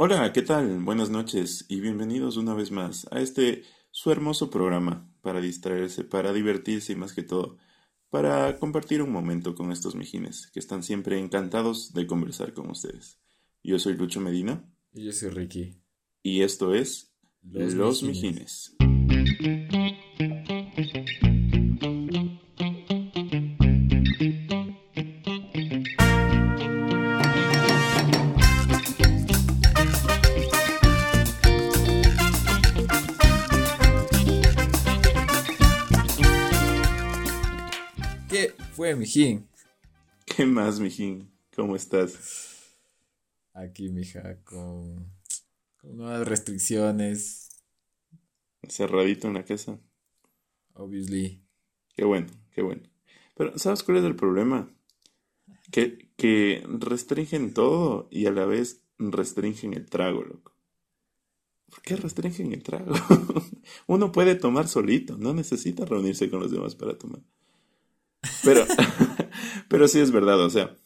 [0.00, 0.78] Hola, ¿qué tal?
[0.84, 6.32] Buenas noches y bienvenidos una vez más a este su hermoso programa para distraerse, para
[6.32, 7.56] divertirse y más que todo,
[8.08, 13.18] para compartir un momento con estos mijines que están siempre encantados de conversar con ustedes.
[13.64, 14.72] Yo soy Lucho Medina.
[14.94, 15.82] Y yo soy Ricky.
[16.22, 17.12] Y esto es
[17.42, 18.76] Los, mijines.
[18.77, 18.77] ¿Qué
[38.88, 39.46] fue, mijín?
[40.24, 41.30] ¿Qué más, mijín?
[41.54, 42.74] ¿Cómo estás?
[43.52, 45.12] Aquí, mija, con,
[45.76, 47.50] con nuevas restricciones,
[48.66, 49.78] Cerradito en la casa.
[50.72, 51.42] obviously.
[51.94, 52.82] Qué bueno, qué bueno.
[53.36, 54.70] Pero, ¿sabes cuál es el problema?
[55.70, 60.56] Que, que restringen todo y a la vez restringen el trago, loco.
[61.68, 62.94] ¿Por qué restringen el trago?
[63.86, 67.20] Uno puede tomar solito, no necesita reunirse con los demás para tomar.
[68.44, 68.64] Pero,
[69.68, 70.76] pero sí es verdad, o sea,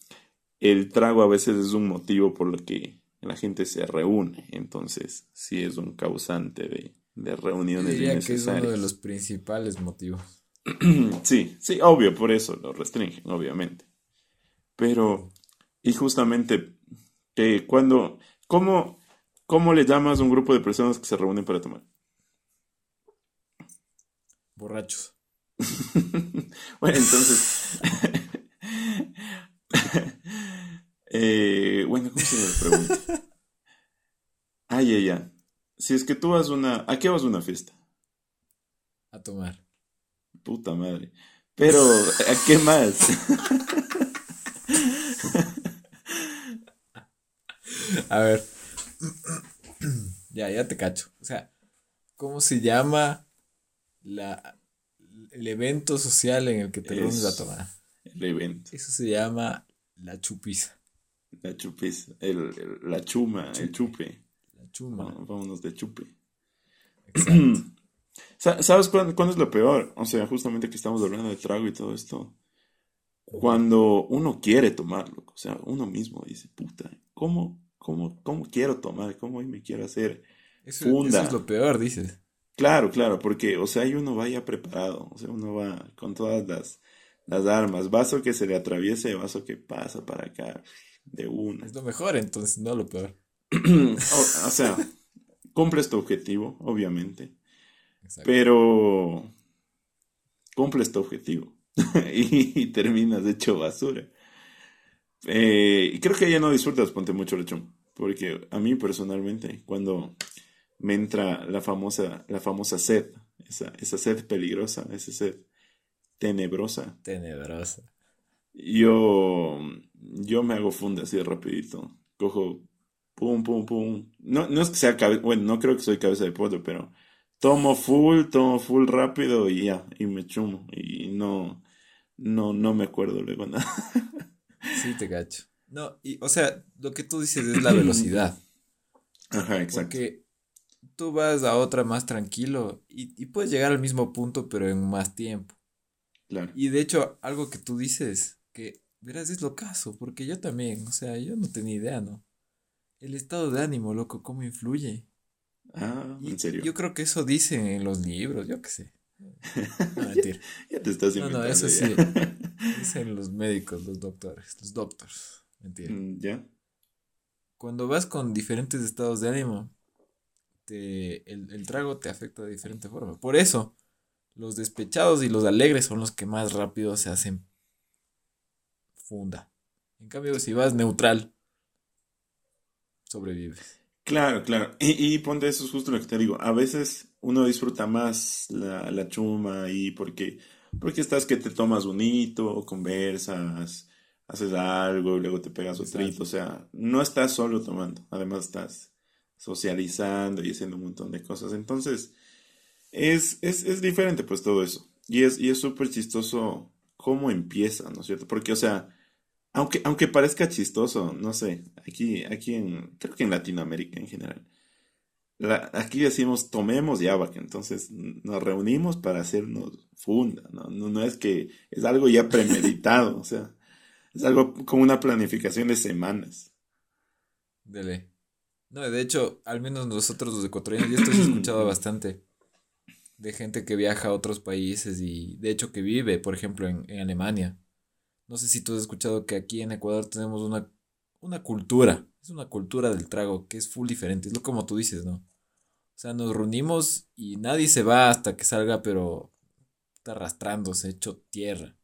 [0.61, 5.28] el trago a veces es un motivo por el que la gente se reúne, entonces
[5.33, 10.20] sí es un causante de, de reuniones diría que es uno de los principales motivos.
[11.23, 13.84] Sí, sí, obvio, por eso lo restringen, obviamente.
[14.77, 15.30] Pero,
[15.83, 16.77] y justamente,
[17.34, 19.00] que cuando, ¿cómo,
[19.47, 21.83] cómo le llamas a un grupo de personas que se reúnen para tomar?
[24.55, 25.14] Borrachos.
[26.81, 27.81] Bueno, entonces,
[31.11, 33.22] eh, bueno, ¿cómo se me pregunta?
[34.69, 35.30] Ah, ya, ya.
[35.77, 37.75] Si es que tú vas a una, ¿a qué vas a una fiesta?
[39.11, 39.62] A tomar.
[40.42, 41.12] Puta madre.
[41.55, 43.11] Pero, ¿a qué más?
[48.08, 48.42] A ver.
[50.30, 51.11] ya, ya te cacho.
[51.20, 51.53] O sea,
[52.17, 53.27] ¿cómo se llama
[54.03, 54.58] la,
[55.33, 57.67] el evento social en el que te reúnes a tomar?
[58.05, 58.70] El evento.
[58.73, 60.79] Eso se llama la chupiza.
[61.40, 64.23] La chupis, el, el- la chuma, el chupe.
[64.58, 65.05] La chuma.
[65.05, 66.05] Vá- Vámonos de chupe.
[67.06, 67.33] Exacto.
[68.36, 69.92] Sa- ¿Sabes cuándo, cuándo es lo peor?
[69.96, 72.35] O sea, justamente que estamos hablando de trago y todo esto.
[73.24, 79.17] Cuando uno quiere tomarlo, o sea, uno mismo dice, puta, ¿cómo, cómo, cómo quiero tomar?
[79.17, 80.23] ¿Cómo hoy me quiero hacer?
[80.64, 81.18] Eso, Funda.
[81.20, 82.18] eso es lo peor, dices.
[82.57, 86.14] Claro, claro, porque, o sea, ahí uno va ya preparado, o sea, uno va con
[86.14, 86.80] todas las,
[87.27, 90.62] las armas, vaso que se le atraviese, vaso que pasa para acá,
[91.05, 91.67] de una.
[91.67, 93.17] Es lo mejor, entonces, no lo peor.
[93.52, 94.77] O, o sea,
[95.52, 97.35] cumples tu objetivo, obviamente.
[98.02, 98.30] Exacto.
[98.30, 99.35] Pero
[100.55, 101.52] cumples tu objetivo
[102.12, 104.07] y, y terminas hecho basura.
[105.27, 110.17] Eh, y creo que ya no disfrutas, ponte mucho lechón, porque a mí personalmente, cuando
[110.82, 113.06] me entra la famosa, la famosa sed,
[113.48, 115.36] esa, esa sed peligrosa, esa sed
[116.18, 117.82] tenebrosa, Tenebrosa.
[118.54, 119.58] yo,
[119.92, 122.62] yo me hago funda así rapidito, cojo
[123.14, 124.10] pum, pum, pum.
[124.20, 126.92] No, no es que sea cabeza, bueno, no creo que soy cabeza de pollo, pero
[127.38, 130.66] tomo full, tomo full rápido y ya, y me chumo.
[130.72, 131.62] Y no,
[132.16, 133.66] no, no me acuerdo luego nada.
[134.82, 135.44] Sí, te cacho.
[135.69, 138.38] No, y, o sea, lo que tú dices es la velocidad.
[139.31, 139.90] Ajá, exacto.
[139.90, 140.25] Porque
[140.96, 144.82] tú vas a otra más tranquilo y, y puedes llegar al mismo punto, pero en
[144.88, 145.54] más tiempo.
[146.28, 146.52] Claro.
[146.54, 150.87] Y de hecho, algo que tú dices, que verás, es lo caso, porque yo también,
[150.87, 152.22] o sea, yo no tenía idea, ¿no?
[153.00, 155.06] El estado de ánimo, loco, cómo influye.
[155.75, 156.62] Ah, Y en serio.
[156.64, 158.93] Yo creo que eso dicen en los libros, yo qué sé.
[159.96, 160.38] No, mentira.
[160.70, 161.87] Ya te estás No, inventando no, eso ya.
[161.88, 161.94] sí.
[162.78, 165.44] Dicen los médicos, los doctores, los doctors.
[165.60, 165.93] Mentira.
[165.93, 166.44] Mm, ¿Ya?
[167.56, 169.70] Cuando vas con diferentes estados de ánimo,
[170.72, 173.20] te, el, el trago te afecta de diferente forma.
[173.20, 173.76] Por eso,
[174.34, 177.46] los despechados y los alegres son los que más rápido se hacen
[178.94, 179.52] funda.
[180.00, 181.34] En cambio, si vas neutral,
[183.05, 183.81] sobrevives.
[184.05, 184.76] Claro, claro.
[184.81, 186.37] Y, y ponte eso es justo lo que te digo.
[186.41, 190.38] A veces uno disfruta más la, la chuma y porque,
[190.81, 193.88] porque estás que te tomas un hito, conversas,
[194.26, 196.23] haces algo y luego te pegas otro Exacto.
[196.25, 198.92] O sea, no estás solo tomando, además estás
[199.43, 201.53] socializando y haciendo un montón de cosas.
[201.53, 202.15] Entonces,
[202.93, 204.89] es, es, es diferente pues todo eso.
[205.09, 208.29] Y es, y súper chistoso cómo empieza, ¿no es cierto?
[208.29, 208.89] Porque, o sea,
[209.53, 214.47] aunque, aunque parezca chistoso, no sé, aquí, aquí en, creo que en Latinoamérica en general,
[215.73, 220.69] aquí decimos tomemos que entonces nos reunimos para hacernos funda, ¿no?
[220.71, 223.53] No, no es que es algo ya premeditado, o sea,
[224.15, 226.53] es algo con una planificación de semanas.
[227.65, 228.12] Dele.
[228.73, 232.25] No, de hecho, al menos nosotros los ecuatorianos, y esto se ha escuchado bastante
[233.19, 236.85] de gente que viaja a otros países y de hecho que vive, por ejemplo, en,
[236.91, 237.59] en Alemania.
[238.27, 240.73] No sé si tú has escuchado que aquí en Ecuador tenemos una,
[241.21, 244.77] una cultura, es una cultura del trago que es full diferente, es lo como tú
[244.79, 245.17] dices, ¿no?
[245.17, 249.35] O sea, nos reunimos y nadie se va hasta que salga, pero
[249.95, 251.77] está arrastrándose, hecho tierra.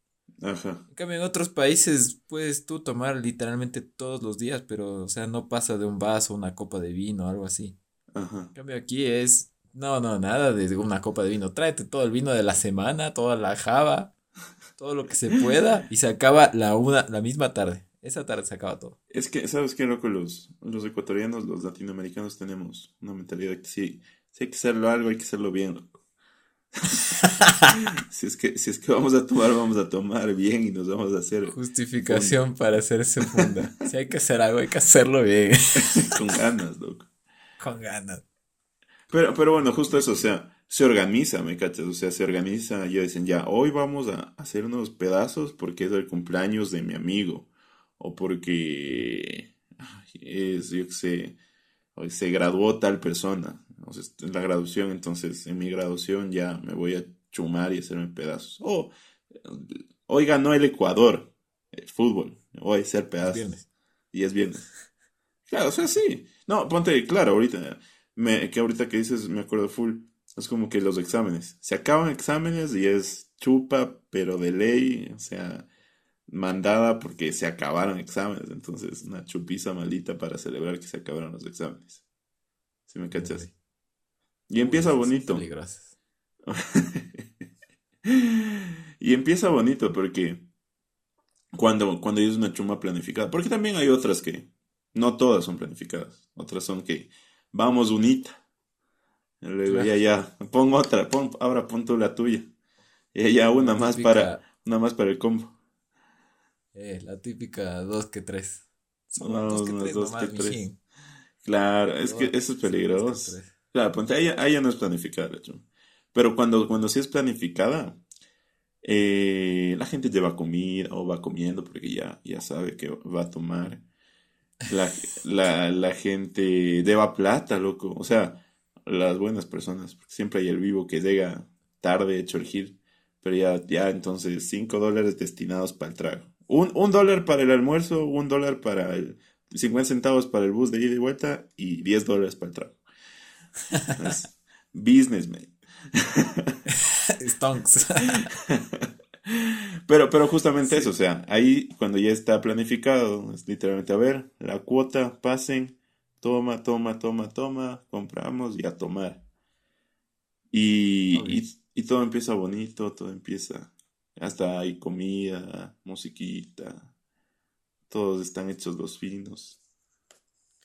[0.43, 0.87] Ajá.
[0.89, 5.27] En cambio, en otros países puedes tú tomar literalmente todos los días, pero, o sea,
[5.27, 7.77] no pasa de un vaso, una copa de vino, algo así.
[8.15, 8.47] Ajá.
[8.49, 11.53] En cambio, aquí es, no, no, nada de una copa de vino.
[11.53, 14.15] Tráete todo el vino de la semana, toda la java,
[14.77, 17.87] todo lo que se pueda, y se acaba la, una, la misma tarde.
[18.01, 19.01] Esa tarde se acaba todo.
[19.09, 20.09] Es que, ¿sabes qué, loco?
[20.09, 24.01] Los, los ecuatorianos, los latinoamericanos tenemos una mentalidad que sí,
[24.31, 25.98] si hay que hacerlo algo, hay que hacerlo bien, loco.
[28.11, 30.89] si, es que, si es que vamos a tomar, vamos a tomar bien y nos
[30.89, 33.75] vamos a hacer Justificación para hacerse funda.
[33.89, 35.53] Si hay que hacer algo, hay que hacerlo bien.
[36.19, 37.07] con ganas, loco.
[37.63, 38.23] Con ganas.
[39.11, 41.87] Pero, pero bueno, justo eso, o sea, se organiza, ¿me cachas?
[41.87, 45.93] O sea, se organiza, ya dicen, ya, hoy vamos a hacer unos pedazos porque es
[45.93, 47.49] el cumpleaños de mi amigo.
[47.97, 49.55] O porque
[50.15, 51.37] es, yo qué sé,
[51.95, 53.65] hoy se graduó tal persona.
[53.89, 57.79] O sea, es la graduación, entonces en mi graduación ya me voy a chumar y
[57.79, 58.59] hacerme pedazos.
[58.61, 58.91] O
[60.07, 61.35] hoy ganó el Ecuador,
[61.71, 63.37] el fútbol, voy a hacer pedazos.
[63.37, 63.71] Viernes.
[64.13, 64.71] Y es viernes.
[65.47, 66.27] Claro, o sea, sí.
[66.47, 67.79] No, ponte, claro, ahorita,
[68.15, 70.01] me, que ahorita que dices, me acuerdo full.
[70.37, 71.57] Es como que los exámenes.
[71.61, 75.67] Se acaban exámenes y es chupa, pero de ley, o sea,
[76.27, 78.51] mandada porque se acabaron exámenes.
[78.51, 82.05] Entonces, una chupiza maldita para celebrar que se acabaron los exámenes.
[82.85, 83.51] ¿Sí me cachas?
[84.49, 85.39] Y empieza Uy, bonito.
[89.01, 90.47] y empieza bonito porque
[91.57, 94.51] cuando, cuando es una chuma planificada, porque también hay otras que
[94.95, 97.11] no todas son planificadas, otras son que
[97.53, 98.45] vamos unita.
[99.41, 102.45] Y luego ya, ya, pon otra, pon, ahora pon tú la tuya.
[103.15, 105.53] Y ya una más Típica, para, una más para el combo.
[106.75, 108.65] eh, la típica dos que tres.
[109.09, 110.51] Son dos que tres dos nomás, que tres.
[110.51, 110.81] mijín.
[111.45, 113.39] Claro, es que eso es peligroso.
[113.73, 115.63] Claro, ponte, ahí ya no es planificada la chuma.
[116.13, 117.97] Pero cuando, cuando sí es planificada,
[118.83, 123.31] eh, la gente lleva comida o va comiendo porque ya, ya sabe que va a
[123.31, 123.83] tomar.
[124.73, 127.93] La, la, gente lleva plata, loco.
[127.97, 128.45] O sea,
[128.87, 129.95] las buenas personas.
[129.95, 131.47] Porque siempre hay el vivo que llega
[131.81, 132.81] tarde hecho el.
[133.23, 136.25] Pero ya, ya entonces, 5 dólares destinados para el trago.
[136.47, 139.19] Un, un dólar para el almuerzo, un dólar para el...
[139.55, 142.78] 50 centavos para el bus de ida y vuelta y 10 dólares para el trago.
[143.99, 144.39] Es
[144.73, 145.47] businessman.
[147.27, 147.87] Stonks.
[149.87, 154.33] Pero, pero justamente eso, o sea, ahí cuando ya está planificado, es literalmente, a ver,
[154.39, 155.79] la cuota, pasen,
[156.21, 159.23] toma, toma, toma, toma, compramos y a tomar.
[160.51, 161.43] Y,
[161.75, 163.73] y todo empieza bonito, todo empieza,
[164.21, 166.95] hasta hay comida, musiquita,
[167.91, 169.58] todos están hechos los finos.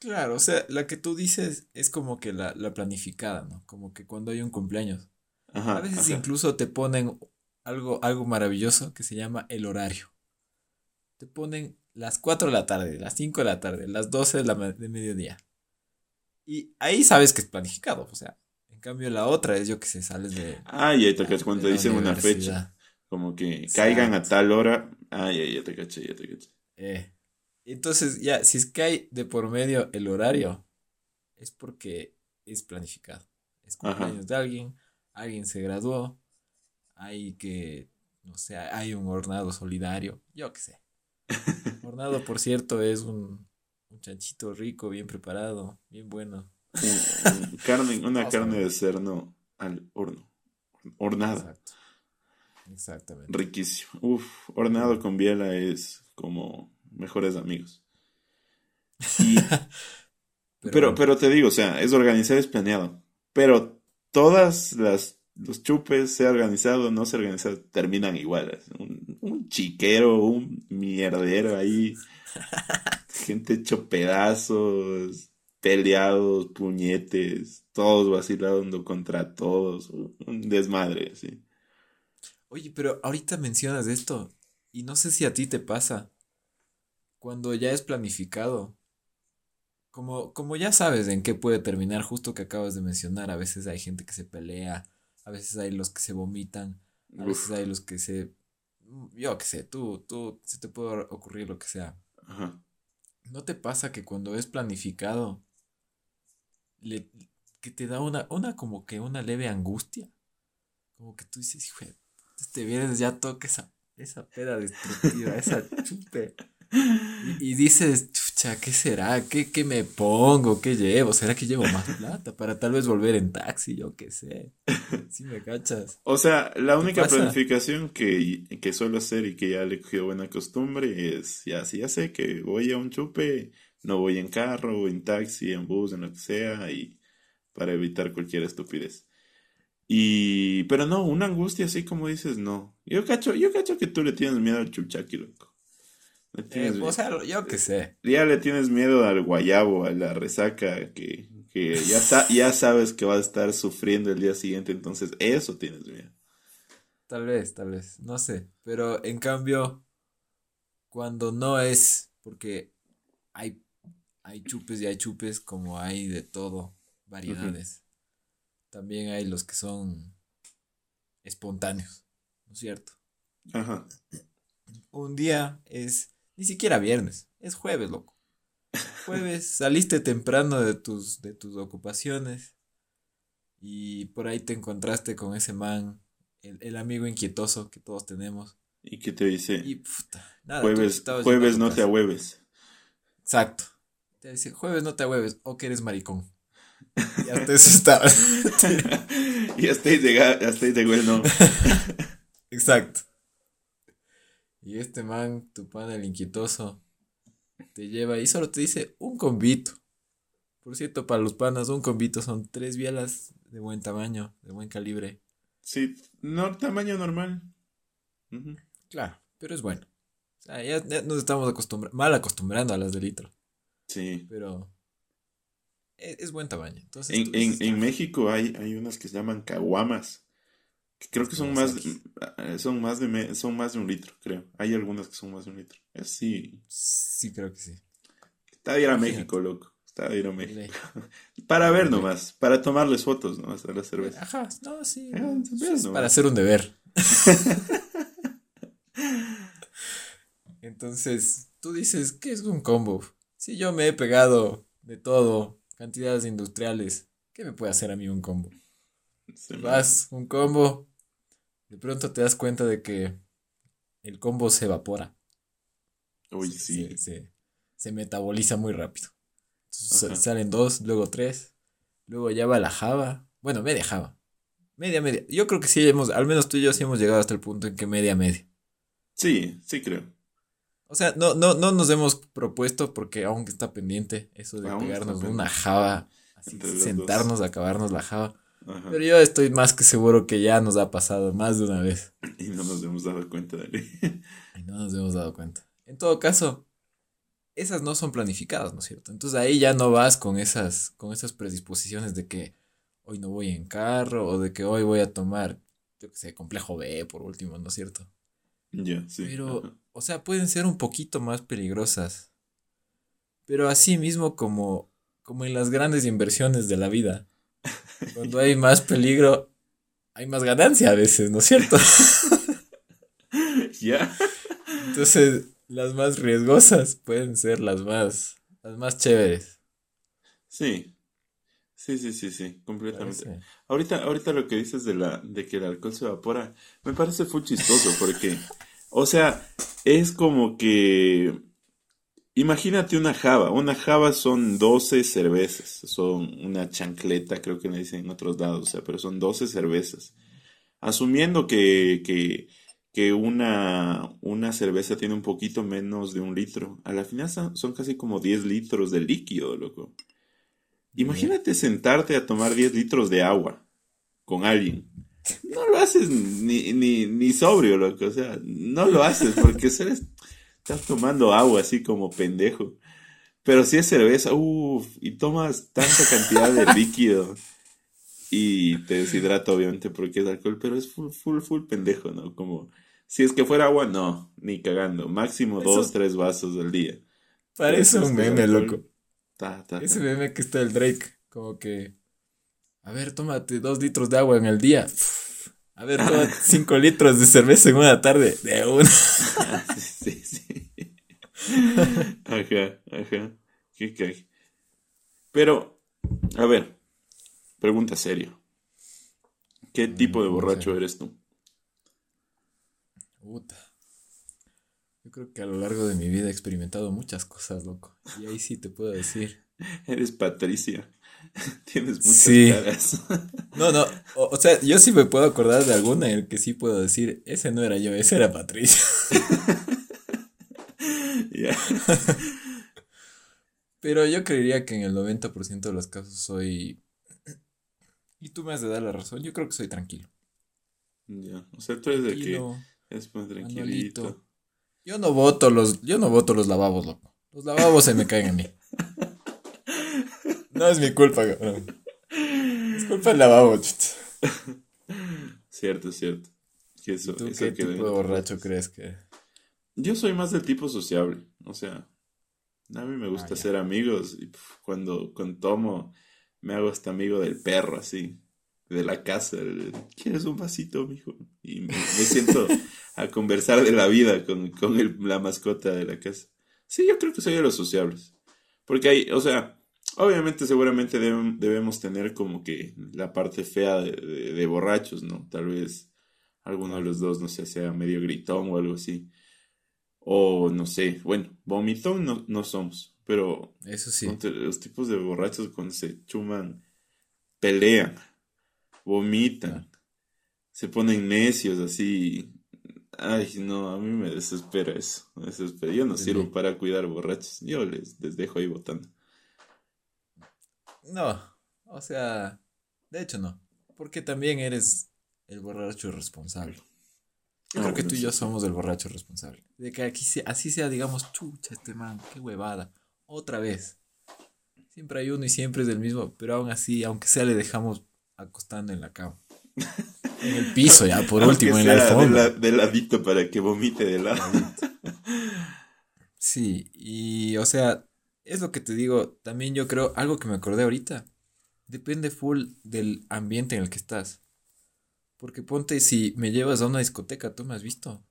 [0.03, 3.63] Claro, o sea, la que tú dices es como que la, la planificada, ¿no?
[3.65, 5.07] Como que cuando hay un cumpleaños.
[5.53, 6.17] Ajá, A veces ajá.
[6.17, 7.17] incluso te ponen
[7.63, 10.11] algo, algo maravilloso que se llama el horario.
[11.17, 14.43] Te ponen las 4 de la tarde, las 5 de la tarde, las 12 de
[14.43, 15.37] la de mediodía.
[16.45, 18.37] Y ahí sabes que es planificado, o sea.
[18.69, 21.43] En cambio, la otra es yo que sé, sales de, Ah, y ahí te cachas
[21.43, 22.73] cuando te dicen una fecha,
[23.09, 24.89] como que caigan a tal hora.
[25.09, 26.49] Ah, ya, ya te caché, ya te caché.
[26.77, 27.13] Eh,
[27.71, 30.65] entonces, ya, si es que hay de por medio el horario,
[31.37, 32.15] es porque
[32.45, 33.25] es planificado.
[33.63, 33.95] Es Ajá.
[33.95, 34.75] cumpleaños de alguien,
[35.13, 36.19] alguien se graduó,
[36.95, 37.89] hay que,
[38.23, 40.79] no sé, hay un hornado solidario, yo qué sé.
[41.83, 43.47] Hornado, por cierto, es un,
[43.89, 46.49] un chanchito rico, bien preparado, bien bueno.
[47.65, 50.27] Carne, una carne de cerdo al horno.
[50.97, 51.51] Hornada.
[51.51, 51.71] Exacto.
[52.71, 53.37] Exactamente.
[53.37, 53.91] Riquísimo.
[54.01, 57.83] Uf, hornado con biela es como mejores amigos.
[59.19, 59.37] Y-
[60.71, 63.03] pero, pero te digo, o sea, es organizado, es planeado.
[63.33, 63.81] Pero
[64.11, 68.59] todas las los chupes, sea organizado o no sea organizado, terminan igual.
[68.77, 71.95] Un, un chiquero, un mierdero ahí.
[73.09, 79.89] Gente hecho pedazos, peleados, puñetes, todos vacilando contra todos.
[79.89, 81.41] Un desmadre, así.
[82.49, 84.29] Oye, pero ahorita mencionas esto
[84.71, 86.11] y no sé si a ti te pasa
[87.23, 88.75] cuando ya es planificado.
[89.91, 93.65] Como, como ya sabes en qué puede terminar, justo que acabas de mencionar, a veces
[93.65, 94.85] hay gente que se pelea,
[95.23, 96.81] a veces hay los que se vomitan,
[97.17, 98.33] a veces Uf, hay los que se...
[99.13, 101.97] Yo qué sé, tú, tú, se te puede ocurrir lo que sea.
[102.27, 102.61] ajá.
[103.31, 105.41] ¿No te pasa que cuando es planificado,
[106.81, 107.09] le,
[107.61, 110.11] que te da una, una como que una leve angustia.
[110.97, 111.85] Como que tú dices, hijo,
[112.37, 116.35] este viernes ya toca esa, esa peda destructiva, esa chupe.
[117.39, 119.23] Y, dices, chucha, ¿qué será?
[119.27, 120.59] ¿Qué, ¿Qué, me pongo?
[120.59, 121.13] ¿Qué llevo?
[121.13, 123.75] ¿Será que llevo más plata para tal vez volver en taxi?
[123.75, 124.51] Yo qué sé.
[125.09, 125.99] Si me cachas.
[126.03, 130.29] O sea, la única planificación que, que suelo hacer y que ya le cogido buena
[130.29, 133.51] costumbre es, ya, si ya sé que voy a un chupe,
[133.83, 136.99] no voy en carro, en taxi, en bus, en lo que sea, y
[137.53, 139.07] para evitar cualquier estupidez.
[139.87, 142.75] Y, pero no, una angustia así como dices, no.
[142.85, 145.52] Yo cacho, yo cacho que tú le tienes miedo al chuchaqui, loco.
[146.35, 147.97] Eh, o sea, yo qué sé.
[148.03, 153.05] Ya le tienes miedo al guayabo, a la resaca, que, que ya, ya sabes que
[153.05, 156.11] vas a estar sufriendo el día siguiente, entonces eso tienes miedo.
[157.07, 158.49] Tal vez, tal vez, no sé.
[158.63, 159.85] Pero en cambio,
[160.89, 162.73] cuando no es, porque
[163.33, 163.63] hay,
[164.23, 166.75] hay chupes y hay chupes como hay de todo,
[167.05, 167.83] variedades.
[168.71, 170.15] También hay los que son
[171.23, 172.05] espontáneos,
[172.47, 172.93] ¿no es cierto?
[173.53, 173.87] Ajá.
[174.89, 178.15] Un día es ni siquiera viernes, es jueves, loco.
[179.05, 182.55] Jueves, saliste temprano de tus, de tus ocupaciones
[183.59, 186.01] y por ahí te encontraste con ese man,
[186.41, 188.57] el, amigo inquietoso que todos tenemos.
[188.81, 189.55] ¿Y qué te dice?
[189.63, 192.41] Y, puta, nada, jueves, jueves no te ahueves.
[193.19, 193.63] Exacto.
[194.19, 196.29] Te dice, jueves no te ahueves, o que eres maricón.
[197.25, 198.05] Y hasta eso estaba.
[199.57, 201.21] y hasta ahí de bueno.
[202.51, 203.01] Exacto.
[204.65, 206.81] Y este man, tu pan el inquietoso,
[207.73, 209.73] te lleva y solo te dice un convito.
[210.63, 214.69] Por cierto, para los panas, un convito son tres bielas de buen tamaño, de buen
[214.69, 215.19] calibre.
[215.61, 217.41] Sí, no, tamaño normal.
[218.89, 219.81] Claro, pero es bueno.
[220.39, 223.33] O sea, ya, nos estamos acostumbrando, mal acostumbrando a las de litro.
[223.87, 224.25] Sí.
[224.29, 224.69] Pero
[225.97, 226.81] es, buen tamaño.
[226.81, 230.22] Entonces, en, en, en, México hay, hay unas que se llaman caguamas.
[231.11, 231.75] Creo que son más,
[232.37, 234.45] eh, son más de son más de un litro, creo.
[234.57, 235.79] Hay algunas que son más de un litro.
[236.03, 236.61] Sí.
[236.67, 237.75] Sí, creo que sí.
[238.51, 239.73] Está bien a México, loco.
[239.85, 240.73] Está bien a México.
[241.47, 244.23] para ver nomás, para tomarles fotos nomás a la cerveza.
[244.23, 245.11] Ajá, no, sí.
[245.91, 246.79] para hacer un deber.
[250.61, 253.03] Entonces, tú dices, ¿qué es un combo?
[253.37, 258.07] Si yo me he pegado de todo, cantidades industriales, ¿qué me puede hacer a mí
[258.07, 258.49] un combo?
[259.61, 260.87] Vas, un combo,
[261.73, 263.17] de pronto te das cuenta de que
[264.03, 265.17] el combo se evapora.
[266.29, 266.95] Uy, sí.
[266.97, 269.09] Se, metaboliza muy rápido.
[269.71, 271.55] salen dos, luego tres,
[272.05, 273.27] luego ya va la java.
[273.41, 274.15] Bueno, media java.
[274.75, 275.25] Media, media.
[275.27, 277.39] Yo creo que sí hemos, al menos tú y yo sí hemos llegado hasta el
[277.39, 278.47] punto en que media, media.
[279.15, 280.03] Sí, sí creo.
[280.85, 285.23] O sea, no, no, no nos hemos propuesto porque aún está pendiente eso de pegarnos
[285.23, 288.35] una java, así, sentarnos a acabarnos la java.
[288.65, 292.13] Pero yo estoy más que seguro que ya nos ha pasado más de una vez.
[292.37, 294.21] Y no nos hemos dado cuenta de
[294.55, 295.65] Y no nos hemos dado cuenta.
[295.85, 296.65] En todo caso,
[297.55, 299.11] esas no son planificadas, ¿no es cierto?
[299.11, 302.55] Entonces ahí ya no vas con esas, con esas predisposiciones de que
[303.03, 305.59] hoy no voy en carro o de que hoy voy a tomar,
[305.99, 308.07] yo qué sé, complejo B por último, ¿no es cierto?
[308.71, 309.25] Ya, sí.
[309.25, 312.31] Pero, o sea, pueden ser un poquito más peligrosas.
[313.45, 314.89] Pero así mismo como,
[315.21, 317.27] como en las grandes inversiones de la vida
[318.13, 319.51] cuando hay más peligro,
[320.13, 321.77] hay más ganancia a veces, ¿no es cierto?
[323.81, 324.15] Ya.
[324.87, 329.59] Entonces, las más riesgosas pueden ser las más, las más chéveres.
[330.47, 330.95] Sí.
[331.75, 333.41] Sí, sí, sí, sí, completamente.
[333.67, 337.25] Ahorita, ahorita lo que dices de la, de que el alcohol se evapora, me parece
[337.25, 338.37] muy chistoso porque,
[338.89, 339.45] o sea,
[339.83, 341.41] es como que
[342.35, 343.51] Imagínate una java.
[343.51, 345.81] Una java son 12 cervezas.
[345.85, 348.61] Son una chancleta, creo que le dicen en otros lados.
[348.63, 350.15] O sea, pero son 12 cervezas.
[350.81, 352.47] Asumiendo que, que,
[352.91, 356.81] que una, una cerveza tiene un poquito menos de un litro.
[356.83, 359.93] A la final son, casi como 10 litros de líquido, loco.
[360.95, 363.65] Imagínate sentarte a tomar 10 litros de agua
[364.25, 364.89] con alguien.
[365.43, 368.05] No lo haces ni, ni, ni sobrio, loco.
[368.05, 370.03] O sea, no lo haces porque eres
[370.63, 372.77] Estás tomando agua así como pendejo.
[373.43, 377.35] Pero si es cerveza, uff, y tomas tanta cantidad de líquido
[378.31, 382.33] y te deshidrata obviamente porque es alcohol, pero es full, full, full pendejo, ¿no?
[382.33, 382.71] Como,
[383.07, 385.09] si es que fuera agua, no, ni cagando.
[385.09, 386.97] Máximo dos, tres vasos al día.
[387.57, 388.81] Parece un meme, loco.
[389.81, 391.93] Ese meme que está el Drake, como que,
[392.83, 394.87] a ver, tómate dos litros de agua en el día.
[395.75, 398.37] A ver, toma cinco litros de cerveza en una tarde.
[398.43, 398.85] De una.
[399.77, 400.42] sí, sí.
[402.25, 403.31] Ajá, ajá.
[403.77, 403.93] Qué
[405.33, 405.53] Pero
[406.37, 406.63] A ver,
[407.59, 408.31] pregunta seria.
[409.73, 411.17] ¿Qué Mm, tipo de ¿cómo borracho eres tú?
[413.19, 413.55] Puta.
[415.03, 417.97] Yo creo que a lo largo de mi vida he experimentado muchas cosas, loco.
[418.15, 419.45] Y ahí sí te puedo decir.
[419.87, 420.89] Eres Patricia.
[421.71, 422.49] Tienes muchas Sí.
[422.49, 423.01] caras.
[423.55, 423.85] No, no.
[424.15, 426.81] O, o sea, yo sí me puedo acordar de alguna en el que sí puedo
[426.81, 428.81] decir, ese no era yo, ese era Patricia.
[433.79, 436.81] Pero yo creería que en el 90% de los casos soy...
[438.19, 440.09] Y tú me has de dar la razón, yo creo que soy tranquilo.
[441.07, 441.45] Ya.
[441.57, 442.41] O sea, tú eres de que
[442.89, 444.23] es más tranquilito.
[444.85, 447.13] Yo no voto los, yo no voto los lavabos, loco.
[447.33, 448.47] Los lavabos se me caen a mí.
[450.51, 451.83] No es mi culpa, cabrón.
[452.77, 453.59] Es culpa del lavabo.
[455.49, 456.29] Cierto, cierto.
[456.83, 458.95] Que eso, ¿Y tú eso qué tipo de borracho crees que...?
[459.75, 461.23] Yo soy más del tipo sociable.
[461.45, 461.89] O sea,
[462.75, 463.41] a mí me gusta Ah, ya.
[463.43, 464.17] ser amigos.
[464.19, 465.93] Y pf, cuando, cuando tomo,
[466.41, 468.19] me hago hasta amigo del perro, así.
[468.69, 469.37] De la casa.
[469.95, 471.15] ¿Quieres un vasito, mijo?
[471.41, 472.47] Y me, me siento
[472.95, 476.27] a conversar de la vida con, con el- la mascota de la casa.
[476.65, 478.15] Sí, yo creo que soy de los sociables.
[478.65, 479.59] Porque hay, o sea,
[479.97, 485.27] obviamente seguramente debemos tener como que la parte fea de, de- de borrachos, ¿no?
[485.29, 485.91] Tal vez
[486.43, 489.09] alguno de los dos, no sé, sea medio gritón o algo así.
[490.05, 494.07] O no sé, bueno, vomitón no, no somos, pero Eso sí.
[494.21, 496.61] los tipos de borrachos cuando se chuman,
[497.39, 497.95] pelean,
[498.85, 499.69] vomitan,
[500.51, 502.33] se ponen necios así.
[502.97, 505.73] Ay, no, a mí me desespera eso, me desespera.
[505.73, 506.05] Yo no Sí.
[506.05, 508.87] sirvo para cuidar borrachos, yo les, les dejo ahí botando.
[510.83, 511.21] No,
[511.65, 512.39] o sea,
[512.89, 513.39] de hecho no.
[513.77, 514.89] Porque también eres
[515.27, 516.57] el borracho responsable.
[517.53, 519.43] Yo Ah, creo que tú y yo somos el borracho responsable.
[519.57, 522.73] De que aquí se- así sea, digamos, chucha, este man, qué huevada.
[523.05, 523.77] Otra vez.
[524.69, 527.85] Siempre hay uno y siempre es el mismo, pero aún así, aunque sea, le dejamos
[528.17, 529.19] acostando en la cama.
[530.23, 532.23] En el piso, ya, por último, en la sea de, alfombra.
[532.23, 534.21] la- de ladito para que vomite de lado.
[536.17, 537.85] Sí, y o sea,
[538.23, 541.05] es lo que te digo, también yo creo, algo que me acordé ahorita,
[541.67, 544.21] depende full del ambiente en el que estás.
[545.23, 548.03] Porque ponte, si me llevas a una discoteca, ¿tú me has visto?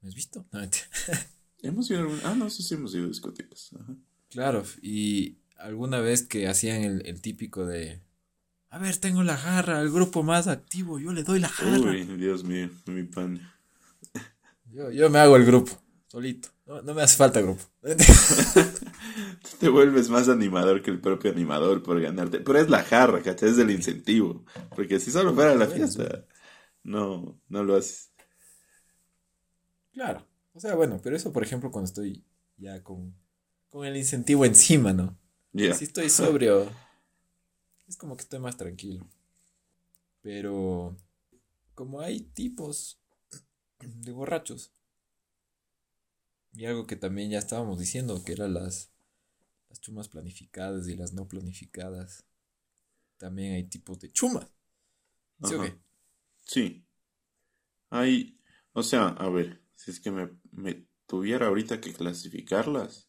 [0.00, 0.44] ¿Me has visto?
[0.50, 0.58] No.
[1.62, 3.70] Hemos ido a algún- Ah, no, sí, sí hemos ido a discotecas.
[3.78, 3.94] Ajá.
[4.28, 8.00] Claro, y alguna vez que hacían el, el típico de,
[8.70, 11.78] a ver, tengo la jarra, el grupo más activo, yo le doy la jarra.
[11.92, 13.40] Uy, Dios mío, mi pan.
[14.72, 16.48] Yo, yo me hago el grupo, solito.
[16.66, 17.62] No, no me hace falta grupo.
[19.60, 22.40] Te vuelves más animador que el propio animador por ganarte.
[22.40, 23.50] Pero es la jarra, ¿cachai?
[23.50, 24.44] Es el incentivo.
[24.74, 26.24] Porque si solo fuera la fiesta,
[26.88, 28.10] no, no lo haces.
[29.92, 30.26] Claro.
[30.54, 32.24] O sea, bueno, pero eso, por ejemplo, cuando estoy
[32.56, 33.14] ya con,
[33.68, 35.16] con el incentivo encima, ¿no?
[35.52, 36.70] Si estoy sobrio,
[37.86, 39.06] es como que estoy más tranquilo.
[40.22, 40.96] Pero
[41.74, 43.00] como hay tipos
[43.80, 44.72] de borrachos,
[46.52, 48.90] y algo que también ya estábamos diciendo, que eran las,
[49.68, 52.24] las chumas planificadas y las no planificadas,
[53.16, 54.48] también hay tipos de chumas.
[55.44, 55.87] ¿Sí o qué?
[56.48, 56.84] Sí.
[57.90, 58.40] Hay,
[58.72, 63.08] o sea, a ver, si es que me, me tuviera ahorita que clasificarlas,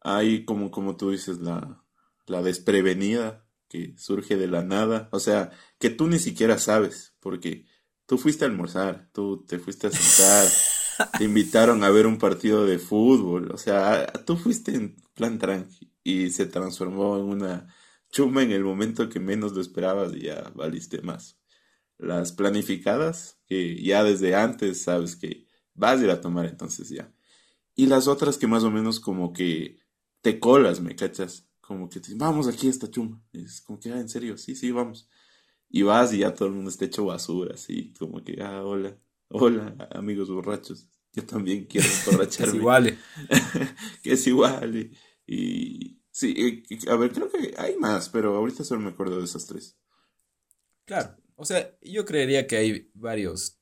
[0.00, 1.84] hay como, como tú dices, la,
[2.26, 7.66] la desprevenida que surge de la nada, o sea, que tú ni siquiera sabes, porque
[8.06, 10.48] tú fuiste a almorzar, tú te fuiste a sentar,
[11.18, 15.92] te invitaron a ver un partido de fútbol, o sea, tú fuiste en plan tranqui
[16.04, 17.74] y se transformó en una
[18.10, 21.37] chuma en el momento que menos lo esperabas y ya valiste más
[21.98, 27.12] las planificadas, que ya desde antes sabes que vas a ir a tomar, entonces ya.
[27.74, 29.78] Y las otras que más o menos como que
[30.22, 31.48] te colas, ¿me cachas?
[31.60, 33.22] Como que te vamos aquí a esta chuma.
[33.32, 35.08] Es como que, ah, en serio, sí, sí, vamos.
[35.70, 38.96] Y vas y ya todo el mundo está hecho basura, así, como que, ah, hola,
[39.28, 40.88] hola, amigos borrachos.
[41.12, 41.88] Yo también quiero
[42.38, 42.58] Es emborracharme.
[42.58, 42.86] igual.
[42.88, 42.98] eh.
[44.02, 44.76] que es igual.
[44.76, 44.92] Y,
[45.26, 49.18] y sí, y- y- a ver, creo que hay más, pero ahorita solo me acuerdo
[49.18, 49.76] de esas tres.
[50.84, 53.58] Claro, o sea, yo creería que hay varios